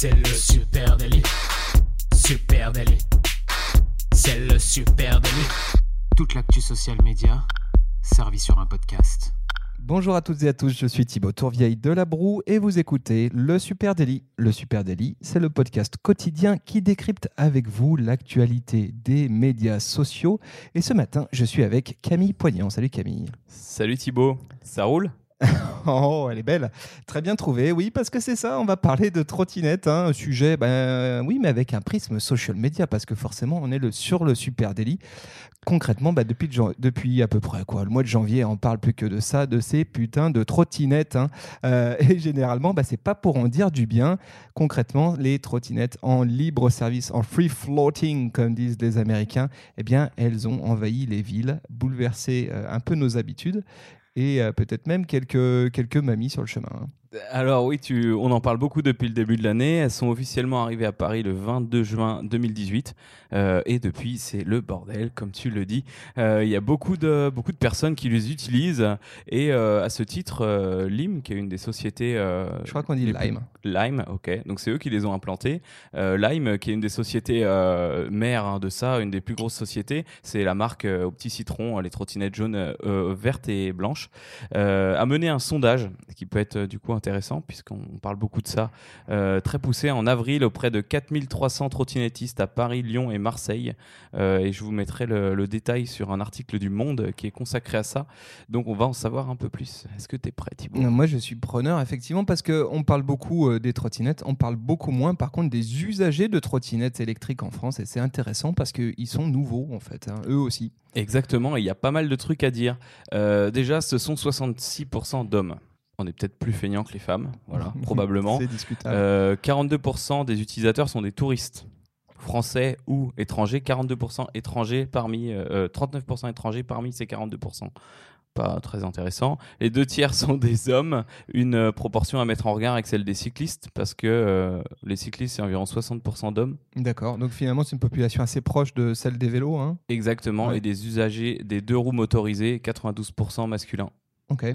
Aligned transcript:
C'est 0.00 0.14
le 0.14 0.26
super 0.26 0.96
délit. 0.96 1.24
Super 2.14 2.70
délit. 2.70 2.98
C'est 4.12 4.38
le 4.38 4.56
super 4.56 5.20
délit. 5.20 5.48
Toute 6.16 6.34
l'actu 6.34 6.60
social 6.60 6.96
média 7.02 7.42
servie 8.00 8.38
sur 8.38 8.60
un 8.60 8.66
podcast. 8.66 9.32
Bonjour 9.80 10.14
à 10.14 10.22
toutes 10.22 10.40
et 10.44 10.48
à 10.50 10.52
tous, 10.52 10.68
je 10.68 10.86
suis 10.86 11.04
Thibaut 11.04 11.32
Tourvieille 11.32 11.74
de 11.74 11.90
La 11.90 12.04
Broue 12.04 12.42
et 12.46 12.60
vous 12.60 12.78
écoutez 12.78 13.28
Le 13.34 13.58
Super 13.58 13.96
Daily. 13.96 14.22
Le 14.36 14.52
Super 14.52 14.84
Daily, 14.84 15.16
c'est 15.20 15.40
le 15.40 15.50
podcast 15.50 15.96
quotidien 16.00 16.58
qui 16.58 16.80
décrypte 16.80 17.28
avec 17.36 17.66
vous 17.66 17.96
l'actualité 17.96 18.92
des 18.94 19.28
médias 19.28 19.80
sociaux. 19.80 20.38
Et 20.76 20.80
ce 20.80 20.94
matin, 20.94 21.26
je 21.32 21.44
suis 21.44 21.64
avec 21.64 21.98
Camille 22.02 22.34
Poignant. 22.34 22.70
Salut 22.70 22.90
Camille. 22.90 23.32
Salut 23.48 23.98
Thibaut, 23.98 24.38
ça 24.62 24.84
roule? 24.84 25.10
Oh, 25.86 26.28
elle 26.30 26.38
est 26.38 26.42
belle. 26.42 26.70
Très 27.06 27.22
bien 27.22 27.34
trouvée. 27.34 27.72
Oui, 27.72 27.90
parce 27.90 28.10
que 28.10 28.20
c'est 28.20 28.36
ça. 28.36 28.60
On 28.60 28.66
va 28.66 28.76
parler 28.76 29.10
de 29.10 29.22
trottinette, 29.22 29.86
hein, 29.86 30.06
un 30.08 30.12
sujet, 30.12 30.56
ben, 30.56 31.24
oui, 31.24 31.38
mais 31.40 31.48
avec 31.48 31.72
un 31.72 31.80
prisme 31.80 32.20
social 32.20 32.56
media, 32.56 32.86
parce 32.86 33.06
que 33.06 33.14
forcément, 33.14 33.60
on 33.62 33.72
est 33.72 33.90
sur 33.90 34.24
le 34.24 34.34
super 34.34 34.74
délit. 34.74 34.98
Concrètement, 35.64 36.12
bah, 36.12 36.24
depuis, 36.24 36.48
depuis 36.78 37.22
à 37.22 37.28
peu 37.28 37.40
près 37.40 37.64
quoi, 37.64 37.84
le 37.84 37.90
mois 37.90 38.02
de 38.02 38.08
janvier, 38.08 38.44
on 38.44 38.56
parle 38.56 38.78
plus 38.78 38.94
que 38.94 39.06
de 39.06 39.20
ça, 39.20 39.46
de 39.46 39.60
ces 39.60 39.84
putains 39.84 40.30
de 40.30 40.42
trottinettes. 40.42 41.16
Hein. 41.16 41.28
Euh, 41.64 41.96
et 42.00 42.18
généralement, 42.18 42.74
bah, 42.74 42.82
c'est 42.82 42.96
pas 42.96 43.14
pour 43.14 43.36
en 43.36 43.48
dire 43.48 43.70
du 43.70 43.86
bien. 43.86 44.18
Concrètement, 44.54 45.14
les 45.18 45.38
trottinettes 45.38 45.98
en 46.02 46.22
libre 46.22 46.70
service, 46.70 47.10
en 47.12 47.22
free 47.22 47.48
floating, 47.48 48.30
comme 48.30 48.54
disent 48.54 48.76
les 48.80 48.98
Américains, 48.98 49.48
eh 49.78 49.82
bien, 49.82 50.10
elles 50.16 50.46
ont 50.48 50.64
envahi 50.64 51.06
les 51.06 51.22
villes, 51.22 51.60
bouleversé 51.70 52.50
euh, 52.52 52.66
un 52.70 52.80
peu 52.80 52.94
nos 52.94 53.16
habitudes 53.16 53.64
et 54.18 54.42
euh, 54.42 54.50
peut-être 54.50 54.88
même 54.88 55.06
quelques, 55.06 55.70
quelques 55.70 55.96
mamies 55.96 56.28
sur 56.28 56.42
le 56.42 56.48
chemin. 56.48 56.88
Alors 57.30 57.64
oui, 57.64 57.78
tu, 57.78 58.12
on 58.12 58.30
en 58.32 58.40
parle 58.40 58.58
beaucoup 58.58 58.82
depuis 58.82 59.08
le 59.08 59.14
début 59.14 59.36
de 59.38 59.42
l'année. 59.42 59.76
Elles 59.76 59.90
sont 59.90 60.08
officiellement 60.08 60.62
arrivées 60.62 60.84
à 60.84 60.92
Paris 60.92 61.22
le 61.22 61.32
22 61.32 61.82
juin 61.82 62.22
2018 62.22 62.94
euh, 63.32 63.62
et 63.64 63.78
depuis 63.78 64.18
c'est 64.18 64.44
le 64.44 64.60
bordel, 64.60 65.10
comme 65.14 65.30
tu 65.30 65.48
le 65.48 65.64
dis. 65.64 65.84
Euh, 66.18 66.44
il 66.44 66.50
y 66.50 66.56
a 66.56 66.60
beaucoup 66.60 66.98
de 66.98 67.30
beaucoup 67.34 67.52
de 67.52 67.56
personnes 67.56 67.94
qui 67.94 68.10
les 68.10 68.30
utilisent 68.30 68.86
et 69.26 69.52
euh, 69.52 69.82
à 69.82 69.88
ce 69.88 70.02
titre, 70.02 70.86
Lime, 70.86 71.22
qui 71.22 71.32
est 71.32 71.36
une 71.36 71.48
des 71.48 71.56
sociétés, 71.56 72.14
je 72.64 72.70
crois 72.70 72.82
qu'on 72.82 72.94
dit 72.94 73.06
Lime. 73.06 73.40
Lime, 73.64 74.04
ok. 74.08 74.42
Donc 74.44 74.60
c'est 74.60 74.70
eux 74.70 74.78
qui 74.78 74.90
les 74.90 75.06
ont 75.06 75.14
implantés. 75.14 75.62
Lime, 75.94 76.58
qui 76.58 76.70
est 76.70 76.74
une 76.74 76.80
des 76.80 76.90
sociétés 76.90 77.40
mères 78.10 78.44
hein, 78.44 78.58
de 78.58 78.68
ça, 78.68 78.98
une 79.00 79.10
des 79.10 79.22
plus 79.22 79.34
grosses 79.34 79.54
sociétés, 79.54 80.04
c'est 80.22 80.44
la 80.44 80.54
marque 80.54 80.84
au 80.84 81.10
petit 81.10 81.30
citron, 81.30 81.80
les 81.80 81.90
trottinettes 81.90 82.34
jaunes, 82.34 82.74
vertes 82.84 83.48
et 83.48 83.72
blanches, 83.72 84.10
a 84.52 85.06
mené 85.06 85.28
un 85.28 85.38
sondage 85.38 85.88
qui 86.14 86.26
peut 86.26 86.38
être 86.38 86.58
du 86.66 86.78
coup 86.78 86.92
intéressant, 86.98 87.40
puisqu'on 87.40 87.78
parle 88.02 88.16
beaucoup 88.16 88.42
de 88.42 88.48
ça, 88.48 88.70
euh, 89.08 89.40
très 89.40 89.58
poussé 89.58 89.90
en 89.92 90.06
avril 90.06 90.44
auprès 90.44 90.70
de 90.70 90.80
4300 90.80 91.68
trottinettistes 91.68 92.40
à 92.40 92.48
Paris, 92.48 92.82
Lyon 92.82 93.12
et 93.12 93.18
Marseille. 93.18 93.74
Euh, 94.14 94.40
et 94.40 94.52
je 94.52 94.64
vous 94.64 94.72
mettrai 94.72 95.06
le, 95.06 95.46
détail 95.46 95.86
sur 95.86 96.10
un 96.10 96.20
article 96.20 96.58
du 96.58 96.68
Monde 96.68 97.12
qui 97.16 97.26
est 97.26 97.30
consacré 97.30 97.78
à 97.78 97.82
ça. 97.82 98.06
Donc 98.48 98.66
on 98.66 98.74
va 98.74 98.84
en 98.84 98.92
savoir 98.92 99.30
un 99.30 99.36
peu 99.36 99.48
plus. 99.48 99.86
Est-ce 99.96 100.08
que 100.08 100.16
tu 100.16 100.28
es 100.28 100.32
prêt, 100.32 100.50
Thibault 100.56 100.80
Moi, 100.80 101.06
je 101.06 101.16
suis 101.16 101.36
preneur, 101.36 101.80
effectivement, 101.80 102.24
parce 102.24 102.42
qu'on 102.42 102.82
parle 102.82 103.02
beaucoup 103.02 103.48
euh, 103.48 103.60
des 103.60 103.72
trottinettes, 103.72 104.22
on 104.26 104.34
parle 104.34 104.56
beaucoup 104.56 104.90
moins, 104.90 105.14
par 105.14 105.30
contre, 105.30 105.48
des 105.48 105.84
usagers 105.84 106.28
de 106.28 106.38
trottinettes 106.40 107.00
électriques 107.00 107.44
en 107.44 107.50
France. 107.50 107.78
Et 107.78 107.86
c'est 107.86 108.00
intéressant 108.00 108.52
parce 108.52 108.72
qu'ils 108.72 109.06
sont 109.06 109.26
nouveaux, 109.26 109.68
en 109.72 109.80
fait, 109.80 110.08
hein, 110.08 110.20
eux 110.28 110.36
aussi. 110.36 110.72
Exactement, 110.94 111.56
il 111.56 111.64
y 111.64 111.70
a 111.70 111.76
pas 111.76 111.92
mal 111.92 112.08
de 112.08 112.16
trucs 112.16 112.42
à 112.42 112.50
dire. 112.50 112.76
déjà, 113.12 113.80
ce 113.80 113.98
sont 113.98 114.14
66% 114.14 115.28
d'hommes 115.28 115.56
on 115.98 116.06
est 116.06 116.12
peut-être 116.12 116.38
plus 116.38 116.52
feignant 116.52 116.84
que 116.84 116.92
les 116.92 116.98
femmes, 116.98 117.32
voilà, 117.48 117.72
probablement. 117.82 118.38
C'est 118.38 118.46
discutable. 118.46 118.96
42% 119.42 120.20
euh, 120.20 120.24
des 120.24 120.40
utilisateurs 120.40 120.88
sont 120.88 121.02
des 121.02 121.12
touristes 121.12 121.66
français 122.18 122.76
ou 122.86 123.12
étrangers, 123.16 123.60
42% 123.60 124.26
étrangers 124.34 124.86
parmi 124.86 125.30
39% 125.30 125.34
euh, 125.34 125.68
euh, 125.74 126.28
étrangers 126.28 126.62
parmi 126.62 126.92
ces 126.92 127.04
42%. 127.04 127.68
Pas 128.34 128.60
très 128.60 128.84
intéressant. 128.84 129.38
Les 129.60 129.70
deux 129.70 129.86
tiers 129.86 130.14
sont 130.14 130.34
des 130.36 130.68
hommes, 130.68 131.04
une 131.32 131.72
proportion 131.72 132.20
à 132.20 132.24
mettre 132.24 132.46
en 132.46 132.52
regard 132.52 132.74
avec 132.74 132.86
celle 132.86 133.02
des 133.02 133.14
cyclistes, 133.14 133.68
parce 133.74 133.94
que 133.94 134.62
les 134.84 134.94
cyclistes, 134.94 135.36
c'est 135.36 135.42
environ 135.42 135.64
60% 135.64 136.32
d'hommes. 136.32 136.58
D'accord, 136.76 137.18
donc 137.18 137.32
finalement, 137.32 137.64
c'est 137.64 137.72
une 137.72 137.80
population 137.80 138.22
assez 138.22 138.40
proche 138.40 138.74
de 138.74 138.94
celle 138.94 139.18
des 139.18 139.28
vélos. 139.28 139.56
Hein? 139.56 139.78
Exactement, 139.88 140.52
et 140.52 140.60
des 140.60 140.86
usagers 140.86 141.40
des 141.44 141.60
deux 141.60 141.78
roues 141.78 141.92
motorisées, 141.92 142.60
92% 142.64 143.48
masculins. 143.48 143.90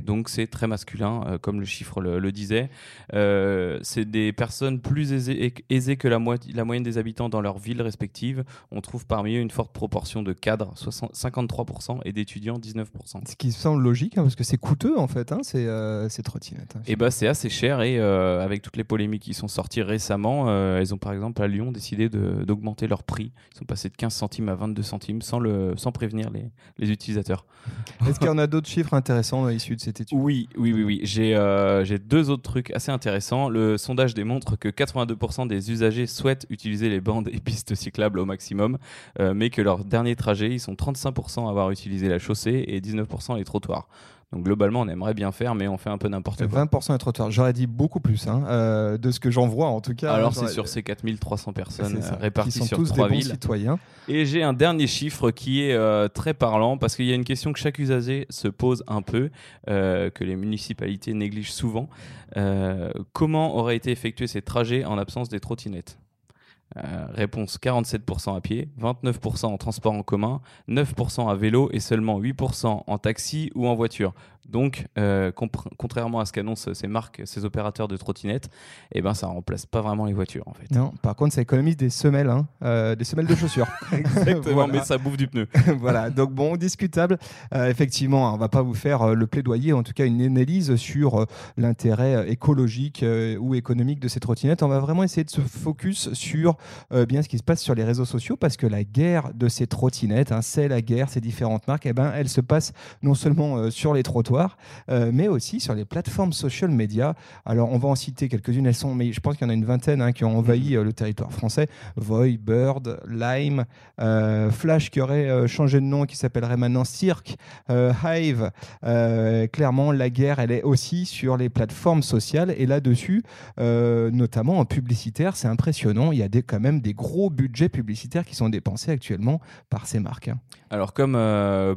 Donc 0.06 0.29
c'est 0.29 0.45
très 0.45 0.67
masculin, 0.67 1.23
euh, 1.25 1.38
comme 1.39 1.59
le 1.59 1.66
chiffre 1.66 2.00
le, 2.00 2.31
disait. 2.31 2.69
Euh, 3.13 3.79
c'est 3.81 4.06
des 4.06 4.31
personnes 4.31 4.79
plus 4.79 5.13
aisées, 5.13 5.53
aisées 5.69 5.97
que 5.97 6.07
la, 6.07 6.19
la, 6.53 6.63
moyenne 6.63 6.84
des 6.84 7.00
habitants 7.00 7.28
dans 7.28 7.41
leurs 7.41 7.57
villes 7.57 7.81
respectives. 7.81 8.44
On 8.72 8.81
trouve 8.81 9.07
parmi 9.07 9.35
eux 9.35 9.39
une 9.39 9.50
forte 9.50 9.73
proportion 9.73 10.22
de 10.22 10.31
cadres, 10.31 10.73
53%, 10.75 12.01
et 12.06 12.12
d'étudiants, 12.13 12.59
19%. 12.59 12.85
Ce 13.28 13.35
qui 13.35 13.51
semble 13.51 13.81
logique, 13.81 14.17
hein, 14.17 14.23
parce 14.23 14.35
que 14.35 14.44
c'est 14.44 14.57
coûteux 14.57 14.97
en 14.97 15.07
fait, 15.07 15.31
hein, 15.31 15.39
ces, 15.41 15.66
euh, 15.66 16.07
trottinettes. 16.23 16.75
Hein, 16.75 16.81
et 16.85 16.95
bah 16.95 17.09
c'est 17.09 17.28
assez 17.28 17.50
cher, 17.50 17.81
et 17.81 18.00
avec 18.00 18.62
toutes 18.62 18.78
les 18.78 18.83
polémiques 18.83 19.23
qui 19.23 19.33
sont 19.33 19.47
sorties 19.47 19.81
récemment, 19.81 20.50
elles 20.78 20.94
ont 20.94 20.97
par 21.00 21.13
exemple 21.13 21.41
à 21.41 21.47
Lyon 21.47 21.72
décidé 21.72 22.09
d'augmenter 22.09 22.88
leur 22.88 23.03
prix. 23.03 23.31
Ils 23.53 23.57
sont 23.57 23.66
passés 23.66 23.89
de 23.89 23.95
15 23.95 24.13
centimes 24.13 24.50
à 24.50 24.56
22 24.56 24.83
centimes 24.83 25.22
sans, 25.22 25.39
le, 25.39 25.73
sans 25.78 25.91
prévenir 25.91 26.29
les, 26.29 26.45
les 26.78 26.91
utilisateurs. 26.91 27.45
Est-ce 28.07 28.19
qu'il 28.19 28.28
y 28.28 28.31
en 28.31 28.38
a 28.38 28.47
d'autres 28.47 28.69
chiffres 28.69 28.94
intéressants 28.94 29.44
Oui, 30.12 30.47
oui, 30.57 30.74
oui. 30.74 30.84
oui. 30.84 31.00
J'ai 31.03 31.35
euh, 31.35 31.85
deux 32.06 32.29
autres 32.29 32.44
trucs 32.44 32.72
assez 32.72 32.91
intéressants. 32.91 33.50
Le 33.50 33.78
sondage 33.78 34.13
démontre 34.13 34.57
que 34.57 34.69
82% 34.69 35.47
des 35.47 35.72
usagers 35.72 36.07
souhaitent 36.07 36.46
utiliser 36.50 36.90
les 36.90 37.01
bandes 37.01 37.29
et 37.31 37.40
pistes 37.40 37.75
cyclables 37.75 38.19
au 38.19 38.25
maximum, 38.25 38.78
euh, 39.19 39.34
mais 39.34 39.50
que 39.50 39.62
leur 39.62 39.85
dernier 39.85 40.16
trajet, 40.16 40.50
ils 40.50 40.59
sont 40.59 40.74
35% 40.74 41.47
à 41.47 41.50
avoir 41.50 41.72
utilisé 41.72 42.07
la 42.07 42.19
chaussée 42.19 42.66
et 42.68 42.79
19% 42.81 43.38
les 43.38 43.44
trottoirs. 43.44 43.88
Donc 44.33 44.44
globalement, 44.44 44.81
on 44.81 44.88
aimerait 44.88 45.13
bien 45.13 45.31
faire, 45.31 45.53
mais 45.53 45.67
on 45.67 45.77
fait 45.77 45.91
un 45.91 45.99
peu 45.99 46.07
n'importe 46.07 46.47
quoi. 46.47 46.66
20% 46.66 46.94
de 46.94 46.97
trottoirs. 46.97 47.29
J'aurais 47.29 47.53
dit 47.53 47.67
beaucoup 47.67 47.99
plus, 47.99 48.27
hein, 48.27 48.44
euh, 48.47 48.97
de 48.97 49.11
ce 49.11 49.19
que 49.19 49.29
j'en 49.29 49.47
vois 49.47 49.67
en 49.67 49.79
tout 49.79 49.94
cas. 49.94 50.11
Alors 50.11 50.33
c'est 50.33 50.47
sur 50.47 50.67
ces 50.67 50.81
4300 50.81 51.53
personnes 51.53 51.99
réparties 52.19 52.66
sur 52.66 52.83
trois 52.83 53.07
villes. 53.07 53.25
citoyens. 53.25 53.77
Et 54.07 54.25
j'ai 54.25 54.41
un 54.41 54.53
dernier 54.53 54.88
chiffre 54.88 55.29
qui 55.29 55.61
est 55.61 55.73
euh, 55.73 56.07
très 56.07 56.33
parlant 56.33 56.77
parce 56.77 56.95
qu'il 56.95 57.05
y 57.05 57.11
a 57.11 57.16
une 57.16 57.23
question 57.23 57.53
que 57.53 57.59
chaque 57.59 57.77
usager 57.77 58.25
se 58.29 58.47
pose 58.47 58.83
un 58.88 59.03
peu, 59.03 59.29
euh, 59.69 60.09
que 60.09 60.23
les 60.23 60.35
municipalités 60.35 61.13
négligent 61.13 61.51
souvent. 61.53 61.88
comment 63.13 63.55
auraient 63.55 63.75
été 63.75 63.91
effectués 63.91 64.25
ces 64.25 64.41
trajets 64.41 64.83
en 64.83 64.97
absence 64.97 65.29
des 65.29 65.39
trottinettes? 65.39 66.00
Réponse 66.75 67.57
47% 67.57 68.35
à 68.35 68.41
pied, 68.41 68.69
29% 68.79 69.45
en 69.45 69.57
transport 69.57 69.94
en 69.94 70.03
commun, 70.03 70.41
9% 70.69 71.29
à 71.29 71.35
vélo 71.35 71.69
et 71.72 71.79
seulement 71.79 72.19
8% 72.19 72.84
en 72.85 72.97
taxi 72.97 73.51
ou 73.56 73.67
en 73.67 73.75
voiture. 73.75 74.13
Donc, 74.50 74.88
euh, 74.98 75.31
contrairement 75.78 76.20
à 76.20 76.26
ce 76.26 76.34
qu'annoncent 76.34 76.74
ces 76.74 76.88
marques, 76.88 77.22
ces 77.26 77.46
opérateurs 77.46 77.88
de 77.88 77.96
trottinettes, 77.96 78.50
eh 78.92 79.02
ben, 79.02 79.14
ça 79.14 79.28
remplace 79.28 79.66
pas 79.66 79.81
vraiment 79.81 80.06
les 80.06 80.14
voitures 80.14 80.48
en 80.48 80.54
fait. 80.54 80.70
Non, 80.72 80.92
par 81.02 81.16
contre, 81.16 81.34
ça 81.34 81.42
économise 81.42 81.78
des 81.78 81.90
semelles, 81.90 82.30
hein, 82.30 82.46
euh, 82.64 82.96
des 82.96 83.06
semelles 83.06 83.28
de 83.28 83.36
chaussures. 83.36 83.68
Exactement, 83.92 84.68
mais 84.68 84.84
ça 84.84 84.98
bouffe 84.98 85.18
du 85.18 85.28
pneu. 85.28 85.48
voilà, 85.80 86.09
donc 86.09 86.34
bon, 86.34 86.58
discutable. 86.58 87.18
Euh, 87.54 87.70
effectivement, 87.70 88.34
on 88.34 88.38
va 88.38 88.50
pas 88.50 88.62
vous 88.62 88.74
faire 88.74 89.16
le 89.16 89.28
plaidoyer, 89.28 89.72
en 89.72 89.84
tout 89.84 89.94
cas 89.94 90.06
une 90.06 90.22
analyse 90.22 90.75
sur 90.75 91.25
l'intérêt 91.58 92.30
écologique 92.30 93.06
ou 93.40 93.56
économique 93.56 94.00
de 94.00 94.08
ces 94.08 94.20
trottinettes. 94.20 94.62
On 94.64 94.68
va 94.68 94.80
vraiment 94.80 95.04
essayer 95.04 95.24
de 95.24 95.30
se 95.30 95.42
focus 95.42 96.12
sur 96.14 96.58
bien 97.08 97.22
ce 97.22 97.30
qui 97.30 97.38
se 97.38 97.44
passe 97.44 97.62
sur 97.62 97.75
les 97.75 97.84
réseaux 97.84 98.06
sociaux 98.06 98.36
parce 98.36 98.58
que 98.58 98.68
la 98.68 98.84
guerre 98.84 99.34
de 99.34 99.48
ces 99.48 99.68
trottinettes, 99.68 100.31
hein, 100.31 100.42
c'est 100.42 100.68
la 100.68 100.81
guerre, 100.81 101.10
ces 101.10 101.22
différentes 101.22 101.68
marques, 101.68 101.86
eh 101.86 101.94
ben, 101.94 102.12
elle 102.16 102.30
se 102.30 102.42
passe 102.42 102.74
non 103.02 103.14
seulement 103.14 103.70
sur 103.70 103.94
les 103.94 104.04
trottoirs, 104.04 104.32
euh, 104.89 105.11
mais 105.13 105.27
aussi 105.27 105.59
sur 105.59 105.73
les 105.73 105.85
plateformes 105.85 106.33
social 106.33 106.69
media. 106.69 107.16
Alors, 107.45 107.71
on 107.71 107.77
va 107.77 107.89
en 107.89 107.95
citer 107.95 108.29
quelques-unes. 108.29 108.66
Elles 108.66 108.75
sont, 108.75 108.95
mais 108.95 109.11
je 109.11 109.19
pense 109.19 109.38
qu'il 109.38 109.45
y 109.45 109.47
en 109.47 109.50
a 109.50 109.53
une 109.53 109.65
vingtaine 109.65 110.01
hein, 110.01 110.12
qui 110.12 110.24
ont 110.25 110.38
envahi 110.38 110.75
euh, 110.75 110.83
le 110.83 110.94
territoire 110.94 111.31
français. 111.31 111.68
Voy, 111.95 112.38
Bird, 112.38 113.00
Lime, 113.07 113.65
euh, 114.00 114.51
Flash 114.51 114.89
qui 114.89 115.01
aurait 115.01 115.47
changé 115.47 115.80
de 115.80 115.85
nom, 115.85 116.06
qui 116.06 116.15
s'appellerait 116.15 116.57
maintenant 116.57 116.83
Cirque, 116.83 117.35
Hive. 117.69 118.51
clairement, 119.51 119.91
la 119.91 120.09
guerre, 120.09 120.39
elle 120.39 120.51
est 120.51 120.63
aussi 120.63 121.06
sur 121.06 121.38
les 121.38 121.50
plateformes 121.50 122.03
sociales. 122.03 122.53
Et 122.57 122.65
là-dessus, 122.65 123.24
notamment 123.57 124.59
en 124.59 124.65
publicitaire, 124.65 125.36
c'est 125.36 125.47
impressionnant. 125.47 126.12
Il 126.12 126.19
y 126.19 126.24
a 126.24 126.29
des, 126.29 126.44
quand 126.44 126.59
même 126.59 126.81
des 126.81 126.94
gros 126.94 127.29
budgets 127.29 127.69
publicitaires 127.69 128.25
qui 128.25 128.36
sont 128.36 128.50
dépensés 128.50 128.91
actuellement 128.91 129.39
par 129.69 129.88
ces 129.88 130.00
marques. 130.00 130.27
Hein. 130.27 130.39
Alors, 130.69 130.94
comme, 130.94 131.18